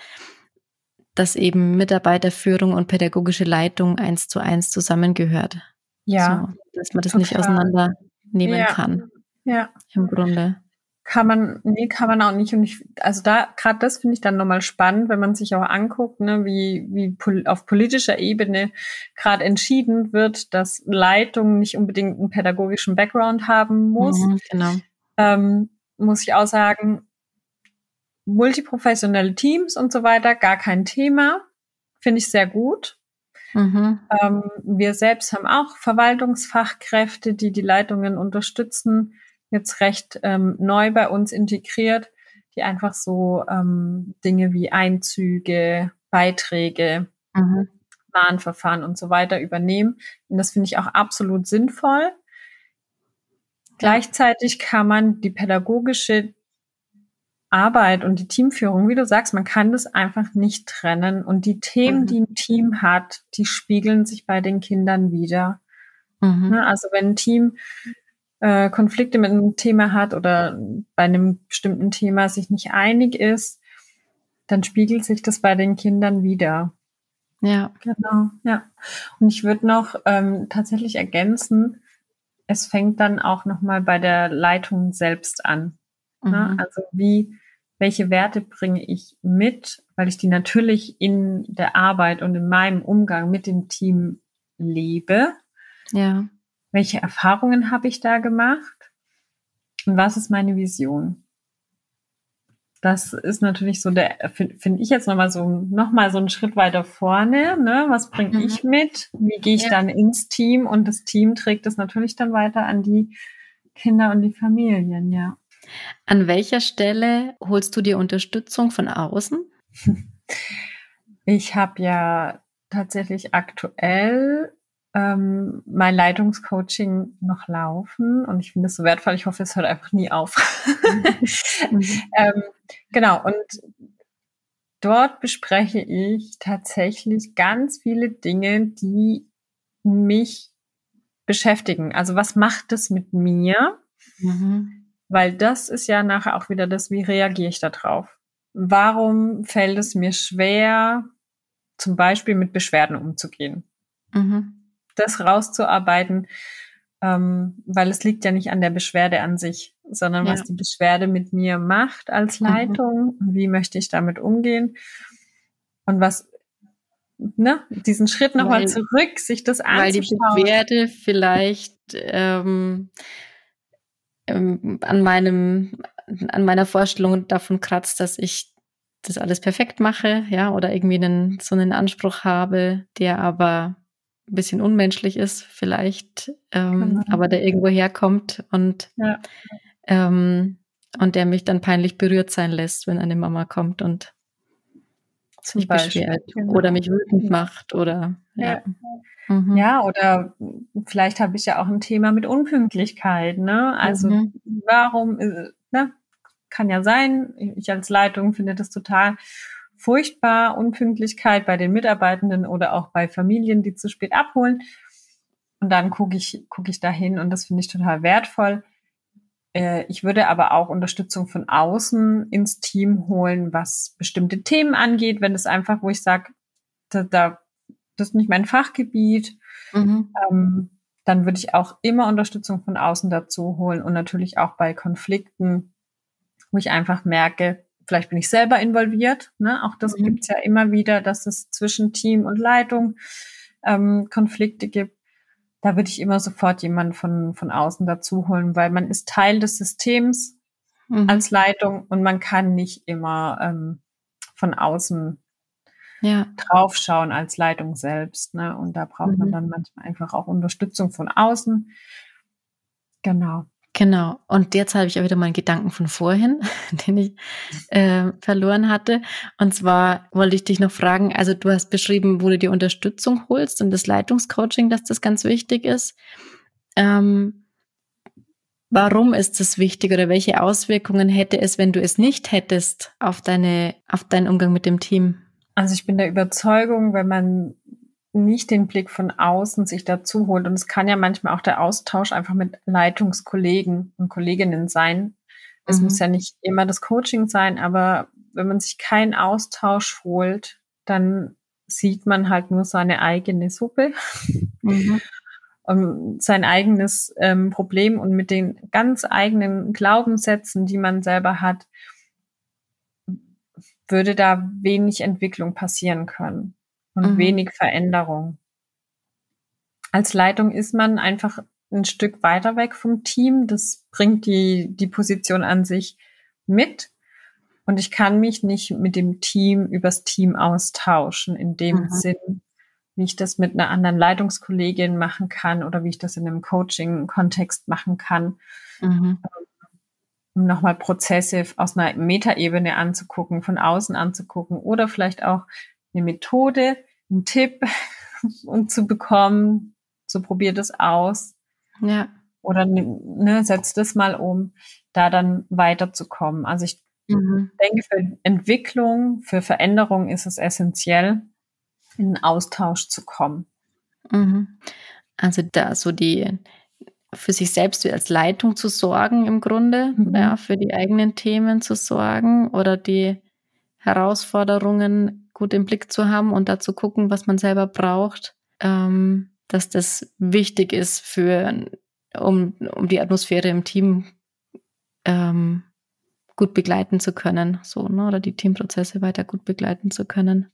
dass 1.15 1.35
eben 1.35 1.77
Mitarbeiterführung 1.77 2.75
und 2.75 2.89
pädagogische 2.89 3.45
Leitung 3.45 3.99
eins 3.99 4.29
zu 4.29 4.39
eins 4.39 4.71
zusammengehört. 4.71 5.57
Ja. 6.05 6.53
So, 6.53 6.79
dass 6.79 6.93
man 6.93 7.03
das 7.03 7.13
total. 7.13 7.21
nicht 7.21 7.39
auseinandernehmen 7.39 8.59
ja. 8.59 8.67
kann. 8.67 9.11
Ja. 9.45 9.71
Im 9.95 10.09
Grunde 10.09 10.57
kann 11.07 11.29
man, 11.29 11.61
nee, 11.63 11.87
kann 11.87 12.09
man 12.09 12.21
auch 12.21 12.33
nicht. 12.33 12.53
Und 12.53 12.65
ich, 12.65 12.85
also 13.01 13.23
da, 13.23 13.49
gerade 13.57 13.79
das 13.79 13.99
finde 13.99 14.15
ich 14.15 14.21
dann 14.21 14.37
nochmal 14.37 14.61
spannend, 14.61 15.09
wenn 15.09 15.21
man 15.21 15.37
sich 15.37 15.55
auch 15.55 15.63
anguckt, 15.63 16.19
ne, 16.19 16.45
wie, 16.45 16.85
wie 16.91 17.13
pol 17.13 17.45
auf 17.47 17.65
politischer 17.65 18.19
Ebene 18.19 18.73
gerade 19.15 19.45
entschieden 19.45 20.13
wird, 20.13 20.53
dass 20.53 20.83
Leitung 20.85 21.61
nicht 21.61 21.77
unbedingt 21.77 22.19
einen 22.19 22.31
pädagogischen 22.31 22.97
Background 22.97 23.47
haben 23.47 23.91
muss. 23.91 24.19
Mhm, 24.19 24.39
genau. 24.51 24.75
Ähm, 25.17 25.71
muss 25.97 26.23
ich 26.23 26.35
auch 26.35 26.49
sagen, 26.49 27.07
multiprofessionelle 28.25 29.37
Teams 29.37 29.77
und 29.77 29.93
so 29.93 30.03
weiter, 30.03 30.35
gar 30.35 30.57
kein 30.57 30.85
Thema. 30.85 31.41
Finde 32.01 32.19
ich 32.19 32.31
sehr 32.31 32.49
gut. 32.49 32.99
Mhm. 33.55 34.01
Ähm, 34.21 34.43
wir 34.65 34.93
selbst 34.93 35.33
haben 35.33 35.47
auch 35.47 35.77
Verwaltungsfachkräfte, 35.77 37.35
die 37.35 37.53
die 37.53 37.63
Leitungen 37.63 38.19
unterstützen 38.19 39.15
jetzt 39.51 39.81
recht 39.81 40.21
ähm, 40.23 40.57
neu 40.59 40.91
bei 40.91 41.09
uns 41.09 41.33
integriert, 41.33 42.11
die 42.57 42.63
einfach 42.63 42.95
so 42.95 43.45
ähm, 43.49 44.15
Dinge 44.25 44.53
wie 44.53 44.73
Einzüge, 44.73 45.93
Beiträge, 46.11 47.09
mhm. 47.35 47.69
Mahnverfahren 48.13 48.83
und 48.83 48.97
so 48.97 49.11
weiter 49.11 49.41
übernehmen. 49.41 49.99
Und 50.29 50.39
das 50.39 50.53
finde 50.53 50.67
ich 50.67 50.79
auch 50.79 50.87
absolut 50.87 51.47
sinnvoll. 51.47 52.13
Gleichzeitig 53.79 54.59
kann 54.59 54.89
man 54.89 55.21
die 55.21 55.31
pädagogische 55.31 56.35
Arbeit 57.51 58.05
und 58.05 58.19
die 58.19 58.29
Teamführung, 58.29 58.89
wie 58.89 58.95
du 58.95 59.07
sagst, 59.07 59.35
man 59.35 59.45
kann 59.45 59.71
das 59.71 59.87
einfach 59.87 60.35
nicht 60.35 60.67
trennen. 60.67 61.25
Und 61.25 61.47
die 61.47 61.61
Themen, 61.61 62.01
mhm. 62.01 62.07
die 62.07 62.21
ein 62.21 62.35
Team 62.35 62.83
hat, 62.83 63.23
die 63.35 63.45
spiegeln 63.45 64.07
sich 64.07 64.27
bei 64.27 64.41
den 64.41 64.61
Kindern 64.61 65.13
wieder. 65.13 65.61
Mhm. 66.21 66.51
Ne, 66.51 66.67
also 66.67 66.89
wenn 66.93 67.11
ein 67.11 67.17
Team 67.17 67.57
äh, 68.41 68.71
Konflikte 68.71 69.19
mit 69.19 69.31
einem 69.31 69.57
Thema 69.57 69.93
hat 69.93 70.15
oder 70.15 70.59
bei 70.95 71.05
einem 71.05 71.45
bestimmten 71.47 71.91
Thema 71.91 72.29
sich 72.29 72.51
nicht 72.51 72.73
einig 72.73 73.15
ist, 73.19 73.61
dann 74.47 74.63
spiegelt 74.63 75.05
sich 75.05 75.23
das 75.23 75.41
bei 75.41 75.55
den 75.55 75.77
Kindern 75.77 76.23
wieder. 76.23 76.73
Ja. 77.41 77.73
Genau, 77.81 78.31
ja. 78.45 78.65
Und 79.21 79.29
ich 79.29 79.45
würde 79.45 79.67
noch 79.67 79.97
ähm, 80.05 80.49
tatsächlich 80.49 80.97
ergänzen, 80.97 81.83
es 82.47 82.67
fängt 82.67 83.01
dann 83.01 83.19
auch 83.19 83.45
nochmal 83.45 83.81
bei 83.81 83.99
der 83.99 84.29
Leitung 84.29 84.93
selbst 84.93 85.45
an. 85.45 85.79
Ne? 86.23 86.31
Mhm. 86.31 86.31
Ne? 86.31 86.57
Also 86.59 86.83
wie, 86.93 87.35
welche 87.79 88.11
Werte 88.11 88.41
bringe 88.41 88.85
ich 88.85 89.17
mit, 89.23 89.85
weil 89.97 90.09
ich 90.09 90.17
die 90.17 90.29
natürlich 90.29 91.01
in 91.01 91.45
der 91.49 91.77
Arbeit 91.77 92.23
und 92.23 92.35
in 92.35 92.49
meinem 92.49 92.83
Umgang 92.83 93.31
mit 93.31 93.47
dem 93.47 93.69
Team 93.69 94.21
lebe. 94.59 95.33
Ja. 95.93 96.29
Welche 96.73 96.99
Erfahrungen 96.99 97.71
habe 97.71 97.89
ich 97.89 98.01
da 98.01 98.19
gemacht? 98.19 98.93
Und 99.87 99.97
was 99.97 100.17
ist 100.17 100.31
meine 100.31 100.57
Vision? 100.57 101.25
Das 102.83 103.13
ist 103.13 103.41
natürlich 103.41 103.81
so 103.81 103.91
der, 103.91 104.17
finde 104.33 104.59
find 104.59 104.81
ich 104.81 104.91
jetzt 104.91 105.09
nochmal 105.09 105.31
so, 105.31 105.49
noch 105.49 105.93
mal 105.93 106.11
so 106.11 106.19
einen 106.19 106.29
Schritt 106.29 106.57
weiter 106.57 106.85
vorne. 106.85 107.57
Ne? 107.57 107.87
Was 107.89 108.11
bringe 108.11 108.39
mhm. 108.39 108.45
ich 108.45 108.65
mit? 108.65 109.09
Wie 109.13 109.41
gehe 109.41 109.55
ich 109.55 109.65
ja. 109.65 109.71
dann 109.71 109.89
ins 109.89 110.29
Team? 110.29 110.67
Und 110.67 110.87
das 110.87 111.05
Team 111.05 111.35
trägt 111.35 111.67
es 111.67 111.77
natürlich 111.77 112.17
dann 112.17 112.33
weiter 112.33 112.67
an 112.67 112.83
die 112.83 113.17
Kinder 113.75 114.11
und 114.11 114.23
die 114.23 114.33
Familien, 114.33 115.11
ja. 115.11 115.37
An 116.05 116.27
welcher 116.27 116.61
Stelle 116.61 117.35
holst 117.41 117.77
du 117.77 117.83
dir 117.83 117.99
Unterstützung 117.99 118.71
von 118.71 118.89
außen? 118.89 119.39
Ich 121.29 121.57
habe 121.57 121.83
ja 121.83 122.41
tatsächlich 122.71 123.35
aktuell 123.35 124.56
ähm, 124.97 125.63
mein 125.67 125.95
Leitungscoaching 125.95 127.19
noch 127.21 127.49
laufen 127.49 128.25
und 128.25 128.41
ich 128.41 128.53
finde 128.53 128.69
es 128.69 128.77
so 128.77 128.83
wertvoll. 128.83 129.13
Ich 129.13 129.27
hoffe, 129.27 129.43
es 129.43 129.55
hört 129.55 129.67
einfach 129.67 129.93
nie 129.93 130.11
auf. 130.11 130.37
mhm. 131.71 131.83
ähm, 132.17 132.43
genau, 132.93 133.23
und 133.23 133.35
dort 134.81 135.21
bespreche 135.21 135.81
ich 135.81 136.39
tatsächlich 136.39 137.35
ganz 137.35 137.79
viele 137.83 138.09
Dinge, 138.09 138.69
die 138.69 139.29
mich 139.83 140.51
beschäftigen. 141.27 141.95
Also 141.95 142.15
was 142.15 142.35
macht 142.35 142.73
es 142.73 142.89
mit 142.89 143.13
mir? 143.13 143.79
Mhm. 144.19 144.87
Weil 145.09 145.35
das 145.35 145.69
ist 145.69 145.89
ja 145.89 146.03
nachher 146.05 146.37
auch 146.37 146.49
wieder 146.49 146.67
das, 146.67 146.91
wie 146.91 147.03
reagiere 147.03 147.51
ich 147.51 147.61
da 147.61 147.69
drauf? 147.69 148.19
Warum 148.55 149.45
fällt 149.45 149.77
es 149.77 149.95
mir 149.95 150.13
schwer, 150.13 151.05
zum 151.77 151.97
Beispiel 151.97 152.35
mit 152.35 152.55
Beschwerden 152.55 152.97
umzugehen? 152.97 153.65
Mhm 154.15 154.56
das 154.97 155.21
rauszuarbeiten, 155.21 156.27
ähm, 157.03 157.63
weil 157.67 157.91
es 157.91 158.05
liegt 158.05 158.25
ja 158.25 158.33
nicht 158.33 158.51
an 158.51 158.61
der 158.61 158.71
Beschwerde 158.71 159.21
an 159.21 159.39
sich, 159.39 159.75
sondern 159.91 160.27
ja. 160.27 160.33
was 160.33 160.45
die 160.45 160.55
Beschwerde 160.55 161.07
mit 161.07 161.33
mir 161.33 161.59
macht 161.59 162.11
als 162.11 162.41
mhm. 162.41 162.47
Leitung, 162.47 163.17
mhm. 163.21 163.35
wie 163.35 163.49
möchte 163.49 163.79
ich 163.79 163.89
damit 163.89 164.19
umgehen 164.19 164.77
und 165.85 166.01
was 166.01 166.29
ne, 167.19 167.63
diesen 167.71 168.09
Schritt 168.09 168.35
nochmal 168.35 168.69
zurück, 168.69 169.19
sich 169.19 169.45
das 169.45 169.61
anzuschauen. 169.61 169.85
Weil 169.85 169.93
die 169.93 170.01
Beschwerde 170.01 170.89
vielleicht 170.89 171.77
ähm, 171.95 172.91
ähm, 174.27 174.79
an 174.83 175.03
meinem, 175.03 175.79
an 176.29 176.45
meiner 176.45 176.67
Vorstellung 176.67 177.29
davon 177.29 177.61
kratzt, 177.61 178.01
dass 178.01 178.19
ich 178.19 178.53
das 179.03 179.19
alles 179.19 179.41
perfekt 179.41 179.81
mache, 179.81 180.25
ja, 180.31 180.51
oder 180.51 180.75
irgendwie 180.75 180.97
einen, 180.97 181.39
so 181.41 181.55
einen 181.55 181.73
Anspruch 181.73 182.25
habe, 182.25 182.87
der 182.99 183.19
aber 183.19 183.77
ein 184.29 184.35
bisschen 184.35 184.61
unmenschlich 184.61 185.17
ist, 185.17 185.43
vielleicht, 185.45 186.33
ähm, 186.51 186.81
genau. 186.81 187.03
aber 187.11 187.29
der 187.29 187.45
irgendwo 187.45 187.69
herkommt 187.69 188.45
und, 188.51 188.91
ja. 188.97 189.19
ähm, 189.87 190.59
und 190.99 191.15
der 191.15 191.27
mich 191.27 191.45
dann 191.45 191.61
peinlich 191.61 191.97
berührt 191.97 192.31
sein 192.31 192.51
lässt, 192.51 192.87
wenn 192.87 192.99
eine 192.99 193.17
Mama 193.17 193.45
kommt 193.45 193.83
und 193.83 194.15
Zum 195.43 195.61
sich 195.61 195.69
Beispiel, 195.69 196.03
beschwert 196.03 196.33
genau. 196.35 196.55
oder 196.55 196.73
mich 196.73 196.91
wütend 196.91 197.31
macht 197.31 197.75
oder 197.75 198.17
ja. 198.35 198.63
Ja, 199.29 199.35
mhm. 199.35 199.57
ja 199.57 199.83
oder 199.83 200.35
vielleicht 200.87 201.21
habe 201.21 201.37
ich 201.37 201.47
ja 201.47 201.63
auch 201.63 201.69
ein 201.69 201.81
Thema 201.81 202.11
mit 202.11 202.27
Unpünktlichkeit, 202.27 203.39
ne? 203.39 203.79
Also 203.79 204.11
mhm. 204.11 204.33
warum, 204.67 205.21
äh, 205.21 205.51
ne? 205.71 205.93
Kann 206.49 206.71
ja 206.71 206.83
sein, 206.83 207.35
ich 207.57 207.71
als 207.71 207.91
Leitung 207.91 208.33
finde 208.33 208.55
das 208.55 208.71
total 208.71 209.17
furchtbar 209.79 210.57
Unpünktlichkeit 210.57 211.47
bei 211.47 211.57
den 211.57 211.73
Mitarbeitenden 211.73 212.47
oder 212.47 212.73
auch 212.73 212.89
bei 212.93 213.09
Familien, 213.09 213.63
die 213.63 213.75
zu 213.75 213.89
spät 213.89 214.13
abholen. 214.13 214.61
Und 215.61 215.71
dann 215.71 215.91
gucke 215.91 216.17
ich, 216.17 216.45
gucke 216.49 216.71
ich 216.71 216.81
dahin 216.81 217.19
und 217.19 217.31
das 217.31 217.47
finde 217.47 217.61
ich 217.61 217.69
total 217.69 218.03
wertvoll. 218.03 218.65
Äh, 219.55 219.87
ich 219.89 220.05
würde 220.05 220.29
aber 220.29 220.53
auch 220.53 220.69
Unterstützung 220.69 221.29
von 221.29 221.49
außen 221.49 222.29
ins 222.31 222.61
Team 222.61 223.09
holen, 223.09 223.53
was 223.53 223.95
bestimmte 223.99 224.43
Themen 224.43 224.75
angeht, 224.75 225.21
wenn 225.21 225.35
es 225.35 225.47
einfach, 225.47 225.83
wo 225.83 225.91
ich 225.91 226.03
sage, 226.03 226.33
da, 226.91 227.03
da, 227.05 227.39
das 227.97 228.09
ist 228.09 228.15
nicht 228.15 228.29
mein 228.29 228.45
Fachgebiet, 228.45 229.39
mhm. 229.73 230.13
ähm, 230.31 230.71
dann 231.05 231.25
würde 231.25 231.39
ich 231.39 231.55
auch 231.55 231.79
immer 231.83 232.09
Unterstützung 232.09 232.65
von 232.65 232.77
außen 232.77 233.11
dazu 233.11 233.57
holen 233.57 233.83
und 233.83 233.93
natürlich 233.93 234.39
auch 234.39 234.57
bei 234.57 234.75
Konflikten, 234.75 235.73
wo 236.51 236.59
ich 236.59 236.71
einfach 236.71 237.05
merke, 237.05 237.66
vielleicht 237.87 238.11
bin 238.11 238.19
ich 238.19 238.29
selber 238.29 238.59
involviert. 238.61 239.33
Ne? 239.39 239.63
Auch 239.65 239.77
das 239.77 239.97
mhm. 239.97 240.05
gibt's 240.05 240.29
ja 240.29 240.39
immer 240.43 240.71
wieder, 240.73 241.01
dass 241.01 241.27
es 241.27 241.51
zwischen 241.51 241.93
Team 241.93 242.27
und 242.27 242.39
Leitung 242.39 242.97
ähm, 243.65 244.09
Konflikte 244.11 244.69
gibt. 244.69 244.97
Da 245.63 245.77
würde 245.77 245.89
ich 245.89 246.01
immer 246.01 246.21
sofort 246.21 246.63
jemanden 246.63 246.93
von, 246.93 247.35
von 247.35 247.51
außen 247.51 247.87
dazu 247.87 248.29
holen, 248.29 248.55
weil 248.55 248.71
man 248.71 248.89
ist 248.89 249.09
Teil 249.09 249.41
des 249.41 249.59
Systems 249.59 250.39
mhm. 250.89 251.09
als 251.09 251.31
Leitung 251.31 251.87
und 251.89 252.03
man 252.03 252.21
kann 252.21 252.55
nicht 252.55 252.83
immer 252.87 253.39
ähm, 253.41 253.81
von 254.35 254.55
außen 254.55 255.19
ja. 256.03 256.27
draufschauen 256.37 257.11
als 257.11 257.37
Leitung 257.37 257.75
selbst. 257.75 258.35
Ne? 258.35 258.57
Und 258.57 258.75
da 258.75 258.85
braucht 258.85 259.13
mhm. 259.13 259.19
man 259.19 259.33
dann 259.33 259.49
manchmal 259.49 259.87
einfach 259.87 260.13
auch 260.13 260.27
Unterstützung 260.27 260.91
von 260.91 261.09
außen. 261.09 261.71
Genau. 263.03 263.47
Genau. 263.77 264.21
Und 264.27 264.55
jetzt 264.55 264.75
habe 264.75 264.87
ich 264.87 264.99
auch 264.99 265.05
wieder 265.05 265.17
meinen 265.17 265.35
Gedanken 265.35 265.71
von 265.71 265.87
vorhin, 265.87 266.41
den 266.87 266.97
ich 266.97 267.13
äh, 267.69 268.11
verloren 268.23 268.71
hatte. 268.71 269.03
Und 269.39 269.55
zwar 269.55 270.09
wollte 270.13 270.35
ich 270.35 270.45
dich 270.45 270.61
noch 270.61 270.71
fragen, 270.71 271.15
also 271.15 271.35
du 271.35 271.51
hast 271.51 271.69
beschrieben, 271.69 272.23
wo 272.23 272.31
du 272.31 272.39
die 272.39 272.49
Unterstützung 272.49 273.25
holst 273.29 273.61
und 273.61 273.71
das 273.71 273.87
Leitungscoaching, 273.87 274.71
dass 274.71 274.83
das 274.83 275.03
ganz 275.03 275.25
wichtig 275.25 275.67
ist. 275.67 275.95
Ähm, 276.75 277.49
warum 278.71 279.13
ist 279.13 279.41
das 279.41 279.59
wichtig 279.59 279.93
oder 279.93 280.09
welche 280.09 280.43
Auswirkungen 280.43 281.11
hätte 281.11 281.39
es, 281.39 281.59
wenn 281.59 281.73
du 281.73 281.81
es 281.83 281.99
nicht 281.99 282.33
hättest 282.33 282.95
auf 282.99 283.21
deine, 283.21 283.75
auf 283.89 284.05
deinen 284.05 284.29
Umgang 284.29 284.55
mit 284.55 284.65
dem 284.65 284.81
Team? 284.81 285.19
Also 285.55 285.75
ich 285.75 285.85
bin 285.85 285.99
der 285.99 286.09
Überzeugung, 286.09 286.95
wenn 286.95 287.09
man 287.09 287.55
nicht 288.17 288.51
den 288.51 288.67
Blick 288.67 288.91
von 288.91 289.11
außen 289.11 289.67
sich 289.67 289.85
dazu 289.85 290.27
holt. 290.27 290.47
Und 290.47 290.55
es 290.55 290.67
kann 290.67 290.89
ja 290.89 290.97
manchmal 290.97 291.35
auch 291.35 291.41
der 291.41 291.61
Austausch 291.61 292.13
einfach 292.13 292.35
mit 292.35 292.59
Leitungskollegen 292.67 293.93
und 293.97 294.09
Kolleginnen 294.09 294.69
sein. 294.69 295.17
Es 295.67 295.79
mhm. 295.79 295.85
muss 295.85 295.99
ja 295.99 296.09
nicht 296.09 296.37
immer 296.43 296.67
das 296.67 296.81
Coaching 296.81 297.29
sein, 297.29 297.59
aber 297.59 298.09
wenn 298.33 298.49
man 298.49 298.61
sich 298.61 298.79
keinen 298.79 299.15
Austausch 299.15 300.03
holt, 300.05 300.61
dann 300.85 301.37
sieht 301.67 302.07
man 302.07 302.29
halt 302.29 302.51
nur 302.51 302.65
seine 302.65 303.03
eigene 303.03 303.51
Suppe 303.51 303.93
mhm. 304.63 305.01
und 305.63 306.23
sein 306.23 306.45
eigenes 306.45 307.15
ähm, 307.19 307.51
Problem 307.51 307.99
und 307.99 308.11
mit 308.11 308.31
den 308.31 308.59
ganz 308.71 309.05
eigenen 309.09 309.73
Glaubenssätzen, 309.73 310.67
die 310.67 310.79
man 310.79 311.03
selber 311.03 311.41
hat, 311.41 311.67
würde 313.89 314.15
da 314.15 314.51
wenig 314.61 315.01
Entwicklung 315.01 315.55
passieren 315.55 316.07
können 316.07 316.56
und 316.97 317.13
mhm. 317.13 317.19
wenig 317.19 317.51
Veränderung. 317.53 318.39
Als 319.93 320.15
Leitung 320.15 320.51
ist 320.51 320.75
man 320.75 320.99
einfach 320.99 321.39
ein 321.71 321.85
Stück 321.85 322.23
weiter 322.23 322.57
weg 322.57 322.75
vom 322.75 323.05
Team. 323.05 323.47
Das 323.47 323.87
bringt 323.93 324.27
die, 324.27 324.75
die 324.75 324.87
Position 324.89 325.45
an 325.45 325.65
sich 325.65 325.97
mit. 326.47 326.91
Und 327.67 327.79
ich 327.79 327.91
kann 327.91 328.21
mich 328.21 328.43
nicht 328.43 328.71
mit 328.73 328.97
dem 328.97 329.21
Team 329.21 329.67
übers 329.67 330.05
Team 330.05 330.37
austauschen, 330.37 331.37
in 331.37 331.57
dem 331.57 331.77
mhm. 331.77 331.91
Sinn, 331.91 332.43
wie 332.95 333.05
ich 333.05 333.17
das 333.17 333.39
mit 333.39 333.53
einer 333.53 333.71
anderen 333.71 333.99
Leitungskollegin 333.99 334.97
machen 334.97 335.29
kann 335.29 335.63
oder 335.63 335.83
wie 335.83 335.91
ich 335.91 335.99
das 335.99 336.17
in 336.17 336.27
einem 336.27 336.43
Coaching-Kontext 336.43 337.69
machen 337.69 337.99
kann. 337.99 338.39
Mhm. 338.81 339.19
Um 340.35 340.45
nochmal 340.45 340.77
Prozesse 340.77 341.45
aus 341.57 341.77
einer 341.77 341.97
Metaebene 341.97 342.77
anzugucken, 342.77 343.43
von 343.43 343.59
außen 343.59 343.97
anzugucken 343.97 344.59
oder 344.59 344.87
vielleicht 344.87 345.25
auch 345.25 345.43
eine 345.97 346.05
Methode, 346.05 346.77
einen 347.11 347.25
Tipp 347.25 347.61
und 348.45 348.71
zu 348.71 348.87
bekommen, 348.87 349.75
so 350.07 350.23
probiert 350.23 350.59
es 350.59 350.73
aus. 350.79 351.35
Ja. 351.81 352.09
Oder 352.43 352.65
ne, 352.65 353.45
setzt 353.45 353.77
es 353.79 353.95
mal 353.95 354.15
um, 354.15 354.55
da 354.93 355.11
dann 355.11 355.47
weiterzukommen. 355.49 356.47
Also 356.47 356.65
ich 356.65 356.81
mhm. 357.09 357.51
denke, 357.61 357.83
für 357.83 358.19
Entwicklung, 358.23 359.23
für 359.23 359.43
Veränderung 359.43 360.09
ist 360.09 360.27
es 360.27 360.39
essentiell, 360.39 361.23
in 361.99 362.07
einen 362.07 362.23
Austausch 362.23 362.89
zu 362.89 363.05
kommen. 363.05 363.47
Mhm. 364.11 364.61
Also 365.17 365.43
da 365.43 365.75
so 365.75 365.93
die 365.93 366.39
für 367.13 367.33
sich 367.33 367.53
selbst 367.53 367.87
als 367.87 368.09
Leitung 368.09 368.57
zu 368.57 368.69
sorgen 368.69 369.27
im 369.27 369.41
Grunde, 369.41 369.95
mhm. 369.97 370.15
ja, 370.15 370.37
für 370.37 370.57
die 370.57 370.73
eigenen 370.75 371.15
Themen 371.15 371.63
zu 371.63 371.75
sorgen 371.75 372.49
oder 372.49 372.77
die 372.77 373.23
Herausforderungen 373.87 375.31
gut 375.33 375.55
im 375.55 375.65
Blick 375.65 375.93
zu 375.93 376.09
haben 376.09 376.33
und 376.33 376.49
da 376.49 376.59
zu 376.59 376.73
gucken, 376.73 377.09
was 377.11 377.27
man 377.27 377.39
selber 377.39 377.67
braucht, 377.67 378.35
ähm, 378.61 379.31
dass 379.49 379.69
das 379.69 380.13
wichtig 380.19 380.73
ist 380.73 381.01
für, 381.01 381.67
um, 382.19 382.55
um 382.75 382.89
die 382.89 383.01
Atmosphäre 383.01 383.49
im 383.49 383.65
Team 383.65 384.07
ähm, 385.05 385.63
gut 386.35 386.53
begleiten 386.53 387.01
zu 387.01 387.13
können, 387.13 387.61
so, 387.63 387.89
ne, 387.89 388.09
oder 388.09 388.21
die 388.21 388.35
Teamprozesse 388.35 389.01
weiter 389.03 389.25
gut 389.25 389.45
begleiten 389.45 389.91
zu 389.91 390.05
können. 390.05 390.51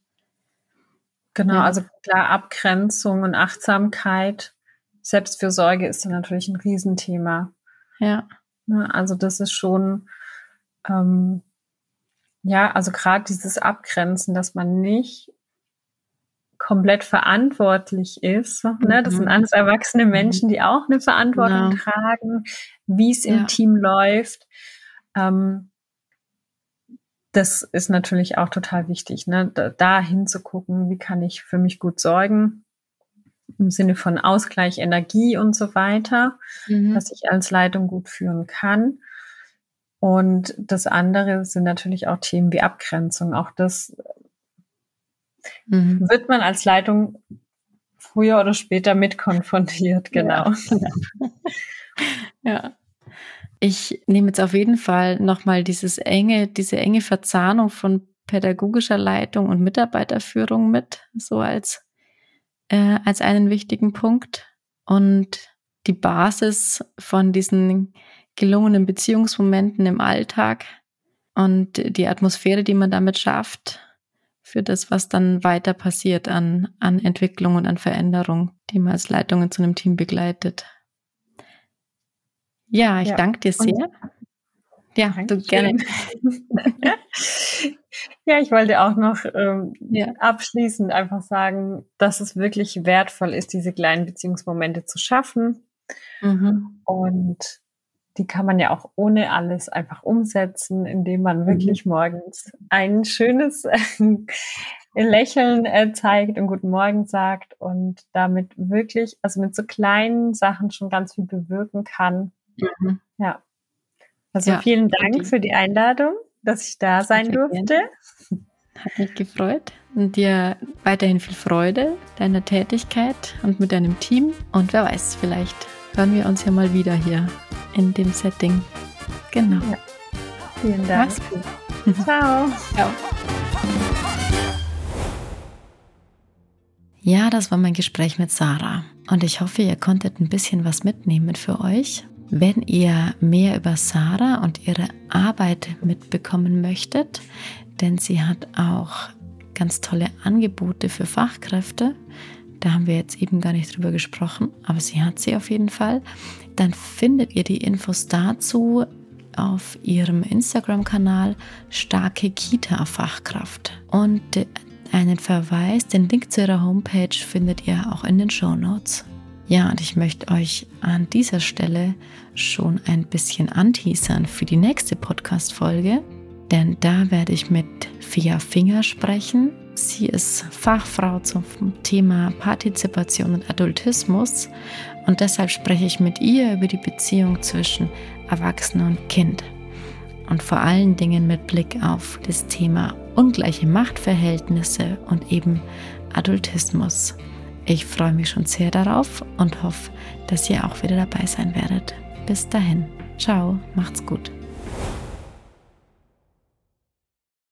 Genau, 1.33 1.61
also 1.61 1.81
klar, 2.03 2.29
Abgrenzung 2.29 3.23
und 3.23 3.33
Achtsamkeit, 3.33 4.53
Selbstfürsorge 5.01 5.87
ist 5.87 6.05
dann 6.05 6.11
natürlich 6.11 6.47
ein 6.47 6.55
Riesenthema. 6.55 7.51
Ja. 7.99 8.27
Ne, 8.67 8.93
also 8.93 9.15
das 9.15 9.39
ist 9.39 9.51
schon, 9.51 10.07
ähm, 10.87 11.41
ja, 12.43 12.71
also 12.71 12.91
gerade 12.91 13.23
dieses 13.23 13.57
Abgrenzen, 13.57 14.33
dass 14.33 14.53
man 14.53 14.81
nicht 14.81 15.31
komplett 16.57 17.03
verantwortlich 17.03 18.23
ist. 18.23 18.63
Ne? 18.63 19.03
Das 19.03 19.15
sind 19.15 19.25
mhm. 19.25 19.31
alles 19.31 19.51
erwachsene 19.51 20.05
Menschen, 20.05 20.47
die 20.47 20.61
auch 20.61 20.83
eine 20.89 21.01
Verantwortung 21.01 21.71
genau. 21.71 21.83
tragen, 21.83 22.43
wie 22.85 23.11
es 23.11 23.25
im 23.25 23.39
ja. 23.39 23.43
Team 23.45 23.75
läuft. 23.75 24.47
Ähm, 25.15 25.71
das 27.33 27.63
ist 27.63 27.89
natürlich 27.89 28.37
auch 28.37 28.49
total 28.49 28.87
wichtig, 28.87 29.25
ne? 29.27 29.51
da, 29.53 29.69
da 29.69 29.99
hinzugucken, 29.99 30.89
wie 30.89 30.97
kann 30.97 31.21
ich 31.23 31.43
für 31.43 31.57
mich 31.57 31.79
gut 31.79 31.99
sorgen, 31.99 32.63
im 33.57 33.71
Sinne 33.71 33.95
von 33.95 34.17
Ausgleich, 34.17 34.77
Energie 34.77 35.35
und 35.37 35.55
so 35.55 35.75
weiter, 35.75 36.37
mhm. 36.67 36.93
dass 36.93 37.11
ich 37.11 37.29
als 37.29 37.51
Leitung 37.51 37.87
gut 37.87 38.07
führen 38.07 38.47
kann. 38.47 38.99
Und 40.03 40.53
das 40.57 40.85
andere 40.85 41.45
sind 41.45 41.63
natürlich 41.63 42.09
auch 42.09 42.17
Themen 42.17 42.51
wie 42.51 42.59
Abgrenzung. 42.59 43.33
Auch 43.33 43.51
das 43.51 43.95
mhm. 45.65 46.09
wird 46.09 46.27
man 46.27 46.41
als 46.41 46.65
Leitung 46.65 47.23
früher 47.95 48.41
oder 48.41 48.53
später 48.53 48.95
mit 48.95 49.17
konfrontiert, 49.17 50.11
genau. 50.11 50.51
Ja. 50.51 51.29
ja. 52.43 52.77
Ich 53.61 54.03
nehme 54.05 54.27
jetzt 54.27 54.41
auf 54.41 54.53
jeden 54.53 54.75
Fall 54.75 55.21
nochmal 55.21 55.63
dieses 55.63 55.99
enge, 55.99 56.49
diese 56.49 56.75
enge 56.75 56.99
Verzahnung 56.99 57.69
von 57.69 58.05
pädagogischer 58.27 58.97
Leitung 58.97 59.47
und 59.47 59.61
Mitarbeiterführung 59.61 60.69
mit, 60.69 60.99
so 61.13 61.39
als, 61.39 61.81
äh, 62.67 62.99
als 63.05 63.21
einen 63.21 63.49
wichtigen 63.49 63.93
Punkt. 63.93 64.53
Und 64.83 65.47
die 65.87 65.93
Basis 65.93 66.83
von 66.99 67.31
diesen 67.31 67.93
gelungenen 68.35 68.85
Beziehungsmomenten 68.85 69.85
im 69.85 70.01
Alltag 70.01 70.65
und 71.35 71.97
die 71.97 72.07
Atmosphäre, 72.07 72.63
die 72.63 72.73
man 72.73 72.91
damit 72.91 73.17
schafft, 73.17 73.79
für 74.41 74.61
das, 74.61 74.91
was 74.91 75.09
dann 75.09 75.43
weiter 75.43 75.73
passiert 75.73 76.27
an, 76.27 76.75
an 76.79 76.99
Entwicklung 76.99 77.55
und 77.55 77.65
an 77.65 77.77
Veränderung, 77.77 78.51
die 78.69 78.79
man 78.79 78.93
als 78.93 79.09
Leitung 79.09 79.49
zu 79.49 79.63
einem 79.63 79.73
Team 79.73 79.95
begleitet. 79.95 80.65
Ja, 82.67 83.01
ich 83.01 83.09
ja. 83.09 83.15
danke 83.15 83.39
dir 83.39 83.53
sehr. 83.53 83.73
Und 83.73 83.89
ja, 84.95 85.15
du 85.27 85.37
gerne. 85.39 85.71
ja, 88.25 88.39
ich 88.39 88.51
wollte 88.51 88.81
auch 88.81 88.95
noch 88.95 89.25
ähm, 89.33 89.73
ja. 89.79 90.13
abschließend 90.19 90.91
einfach 90.91 91.21
sagen, 91.21 91.85
dass 91.97 92.19
es 92.19 92.35
wirklich 92.35 92.85
wertvoll 92.85 93.33
ist, 93.33 93.53
diese 93.53 93.73
kleinen 93.73 94.05
Beziehungsmomente 94.05 94.85
zu 94.85 94.99
schaffen. 94.99 95.65
Mhm. 96.21 96.81
Und 96.85 97.62
die 98.17 98.27
kann 98.27 98.45
man 98.45 98.59
ja 98.59 98.69
auch 98.69 98.91
ohne 98.95 99.31
alles 99.31 99.69
einfach 99.69 100.03
umsetzen, 100.03 100.85
indem 100.85 101.23
man 101.23 101.41
mhm. 101.41 101.47
wirklich 101.47 101.85
morgens 101.85 102.51
ein 102.69 103.05
schönes 103.05 103.65
Lächeln 104.95 105.65
äh, 105.65 105.91
zeigt 105.93 106.37
und 106.37 106.47
Guten 106.47 106.69
Morgen 106.69 107.05
sagt 107.05 107.55
und 107.59 108.03
damit 108.13 108.51
wirklich, 108.55 109.17
also 109.21 109.41
mit 109.41 109.55
so 109.55 109.63
kleinen 109.63 110.33
Sachen 110.33 110.71
schon 110.71 110.89
ganz 110.89 111.15
viel 111.15 111.25
bewirken 111.25 111.83
kann. 111.83 112.31
Mhm. 112.57 112.99
Ja. 113.17 113.41
Also 114.33 114.51
ja, 114.51 114.59
vielen 114.59 114.89
Dank 114.89 115.15
okay. 115.15 115.25
für 115.25 115.39
die 115.39 115.53
Einladung, 115.53 116.13
dass 116.43 116.67
ich 116.67 116.77
da 116.77 117.03
sein 117.03 117.31
durfte. 117.31 117.81
Hat 118.75 118.97
mich 118.97 119.13
gefreut 119.13 119.71
und 119.93 120.15
dir 120.15 120.57
weiterhin 120.83 121.19
viel 121.19 121.35
Freude 121.35 121.95
deiner 122.17 122.43
Tätigkeit 122.43 123.35
und 123.43 123.59
mit 123.59 123.71
deinem 123.71 123.99
Team. 123.99 124.33
Und 124.51 124.73
wer 124.73 124.85
weiß, 124.85 125.15
vielleicht 125.15 125.55
hören 125.95 126.15
wir 126.15 126.25
uns 126.25 126.45
ja 126.45 126.51
mal 126.51 126.73
wieder 126.73 126.93
hier 126.93 127.27
in 127.75 127.93
dem 127.93 128.11
Setting. 128.11 128.61
Genau. 129.31 129.63
Ja. 129.71 129.77
Vielen 130.61 130.87
Dank. 130.87 131.11
Mach's 131.11 131.21
gut. 131.29 131.95
Ciao. 132.03 132.49
Ciao. 132.73 132.89
Ja, 137.01 137.29
das 137.29 137.51
war 137.51 137.57
mein 137.57 137.73
Gespräch 137.73 138.17
mit 138.17 138.31
Sarah 138.31 138.85
und 139.09 139.23
ich 139.23 139.41
hoffe, 139.41 139.61
ihr 139.61 139.75
konntet 139.75 140.21
ein 140.21 140.29
bisschen 140.29 140.63
was 140.63 140.85
mitnehmen 140.85 141.35
für 141.35 141.59
euch. 141.59 142.05
Wenn 142.29 142.61
ihr 142.61 143.13
mehr 143.19 143.57
über 143.57 143.75
Sarah 143.75 144.41
und 144.43 144.65
ihre 144.65 144.87
Arbeit 145.09 145.67
mitbekommen 145.83 146.61
möchtet, 146.61 147.21
denn 147.81 147.97
sie 147.97 148.21
hat 148.21 148.47
auch 148.57 149.09
ganz 149.53 149.81
tolle 149.81 150.07
Angebote 150.23 150.89
für 150.89 151.05
Fachkräfte, 151.05 151.93
da 152.63 152.71
haben 152.71 152.87
wir 152.87 152.95
jetzt 152.95 153.21
eben 153.21 153.41
gar 153.41 153.51
nicht 153.51 153.75
drüber 153.75 153.91
gesprochen, 153.91 154.49
aber 154.63 154.79
sie 154.79 155.01
hat 155.01 155.19
sie 155.19 155.35
auf 155.35 155.49
jeden 155.49 155.67
Fall, 155.67 156.01
dann 156.55 156.73
findet 156.73 157.35
ihr 157.35 157.43
die 157.43 157.57
Infos 157.57 158.07
dazu 158.07 158.85
auf 159.35 159.77
ihrem 159.83 160.23
Instagram-Kanal 160.23 161.35
Starke 161.69 162.29
Kita-Fachkraft. 162.29 163.73
Und 163.87 164.21
einen 164.93 165.19
Verweis, 165.19 165.87
den 165.87 166.07
Link 166.07 166.31
zu 166.31 166.41
ihrer 166.41 166.63
Homepage 166.63 167.13
findet 167.13 167.67
ihr 167.67 167.91
auch 167.91 168.05
in 168.05 168.17
den 168.17 168.29
Show 168.29 168.55
Notes. 168.55 169.03
Ja, 169.47 169.69
und 169.69 169.81
ich 169.81 169.97
möchte 169.97 170.31
euch 170.31 170.65
an 170.79 171.09
dieser 171.09 171.41
Stelle 171.41 171.95
schon 172.33 172.79
ein 172.85 173.03
bisschen 173.03 173.49
anteasern 173.49 174.25
für 174.25 174.45
die 174.45 174.55
nächste 174.55 174.95
Podcast-Folge, 174.95 176.01
denn 176.49 176.77
da 176.79 177.11
werde 177.11 177.33
ich 177.33 177.51
mit 177.51 177.65
Fia 177.99 178.39
Finger 178.39 178.83
sprechen. 178.83 179.51
Sie 179.75 180.05
ist 180.05 180.45
Fachfrau 180.51 181.19
zum 181.19 181.43
Thema 181.83 182.31
Partizipation 182.39 183.33
und 183.33 183.49
Adultismus 183.49 184.49
und 185.07 185.19
deshalb 185.19 185.49
spreche 185.49 185.85
ich 185.85 185.99
mit 185.99 186.21
ihr 186.21 186.53
über 186.53 186.67
die 186.67 186.77
Beziehung 186.77 187.41
zwischen 187.41 187.89
Erwachsenen 188.29 188.97
und 188.97 189.09
Kind 189.09 189.43
und 190.29 190.41
vor 190.41 190.59
allen 190.59 190.95
Dingen 190.95 191.27
mit 191.27 191.47
Blick 191.47 191.77
auf 191.83 192.19
das 192.25 192.45
Thema 192.47 192.95
ungleiche 193.15 193.67
Machtverhältnisse 193.67 194.97
und 195.07 195.31
eben 195.31 195.61
Adultismus. 196.13 197.15
Ich 197.65 197.85
freue 197.85 198.13
mich 198.13 198.29
schon 198.29 198.45
sehr 198.45 198.71
darauf 198.71 199.23
und 199.37 199.63
hoffe, 199.63 199.91
dass 200.27 200.49
ihr 200.49 200.63
auch 200.65 200.81
wieder 200.83 200.97
dabei 200.97 201.25
sein 201.25 201.53
werdet. 201.55 201.93
Bis 202.25 202.47
dahin, 202.47 202.85
ciao, 203.17 203.59
macht's 203.75 204.05
gut. 204.05 204.31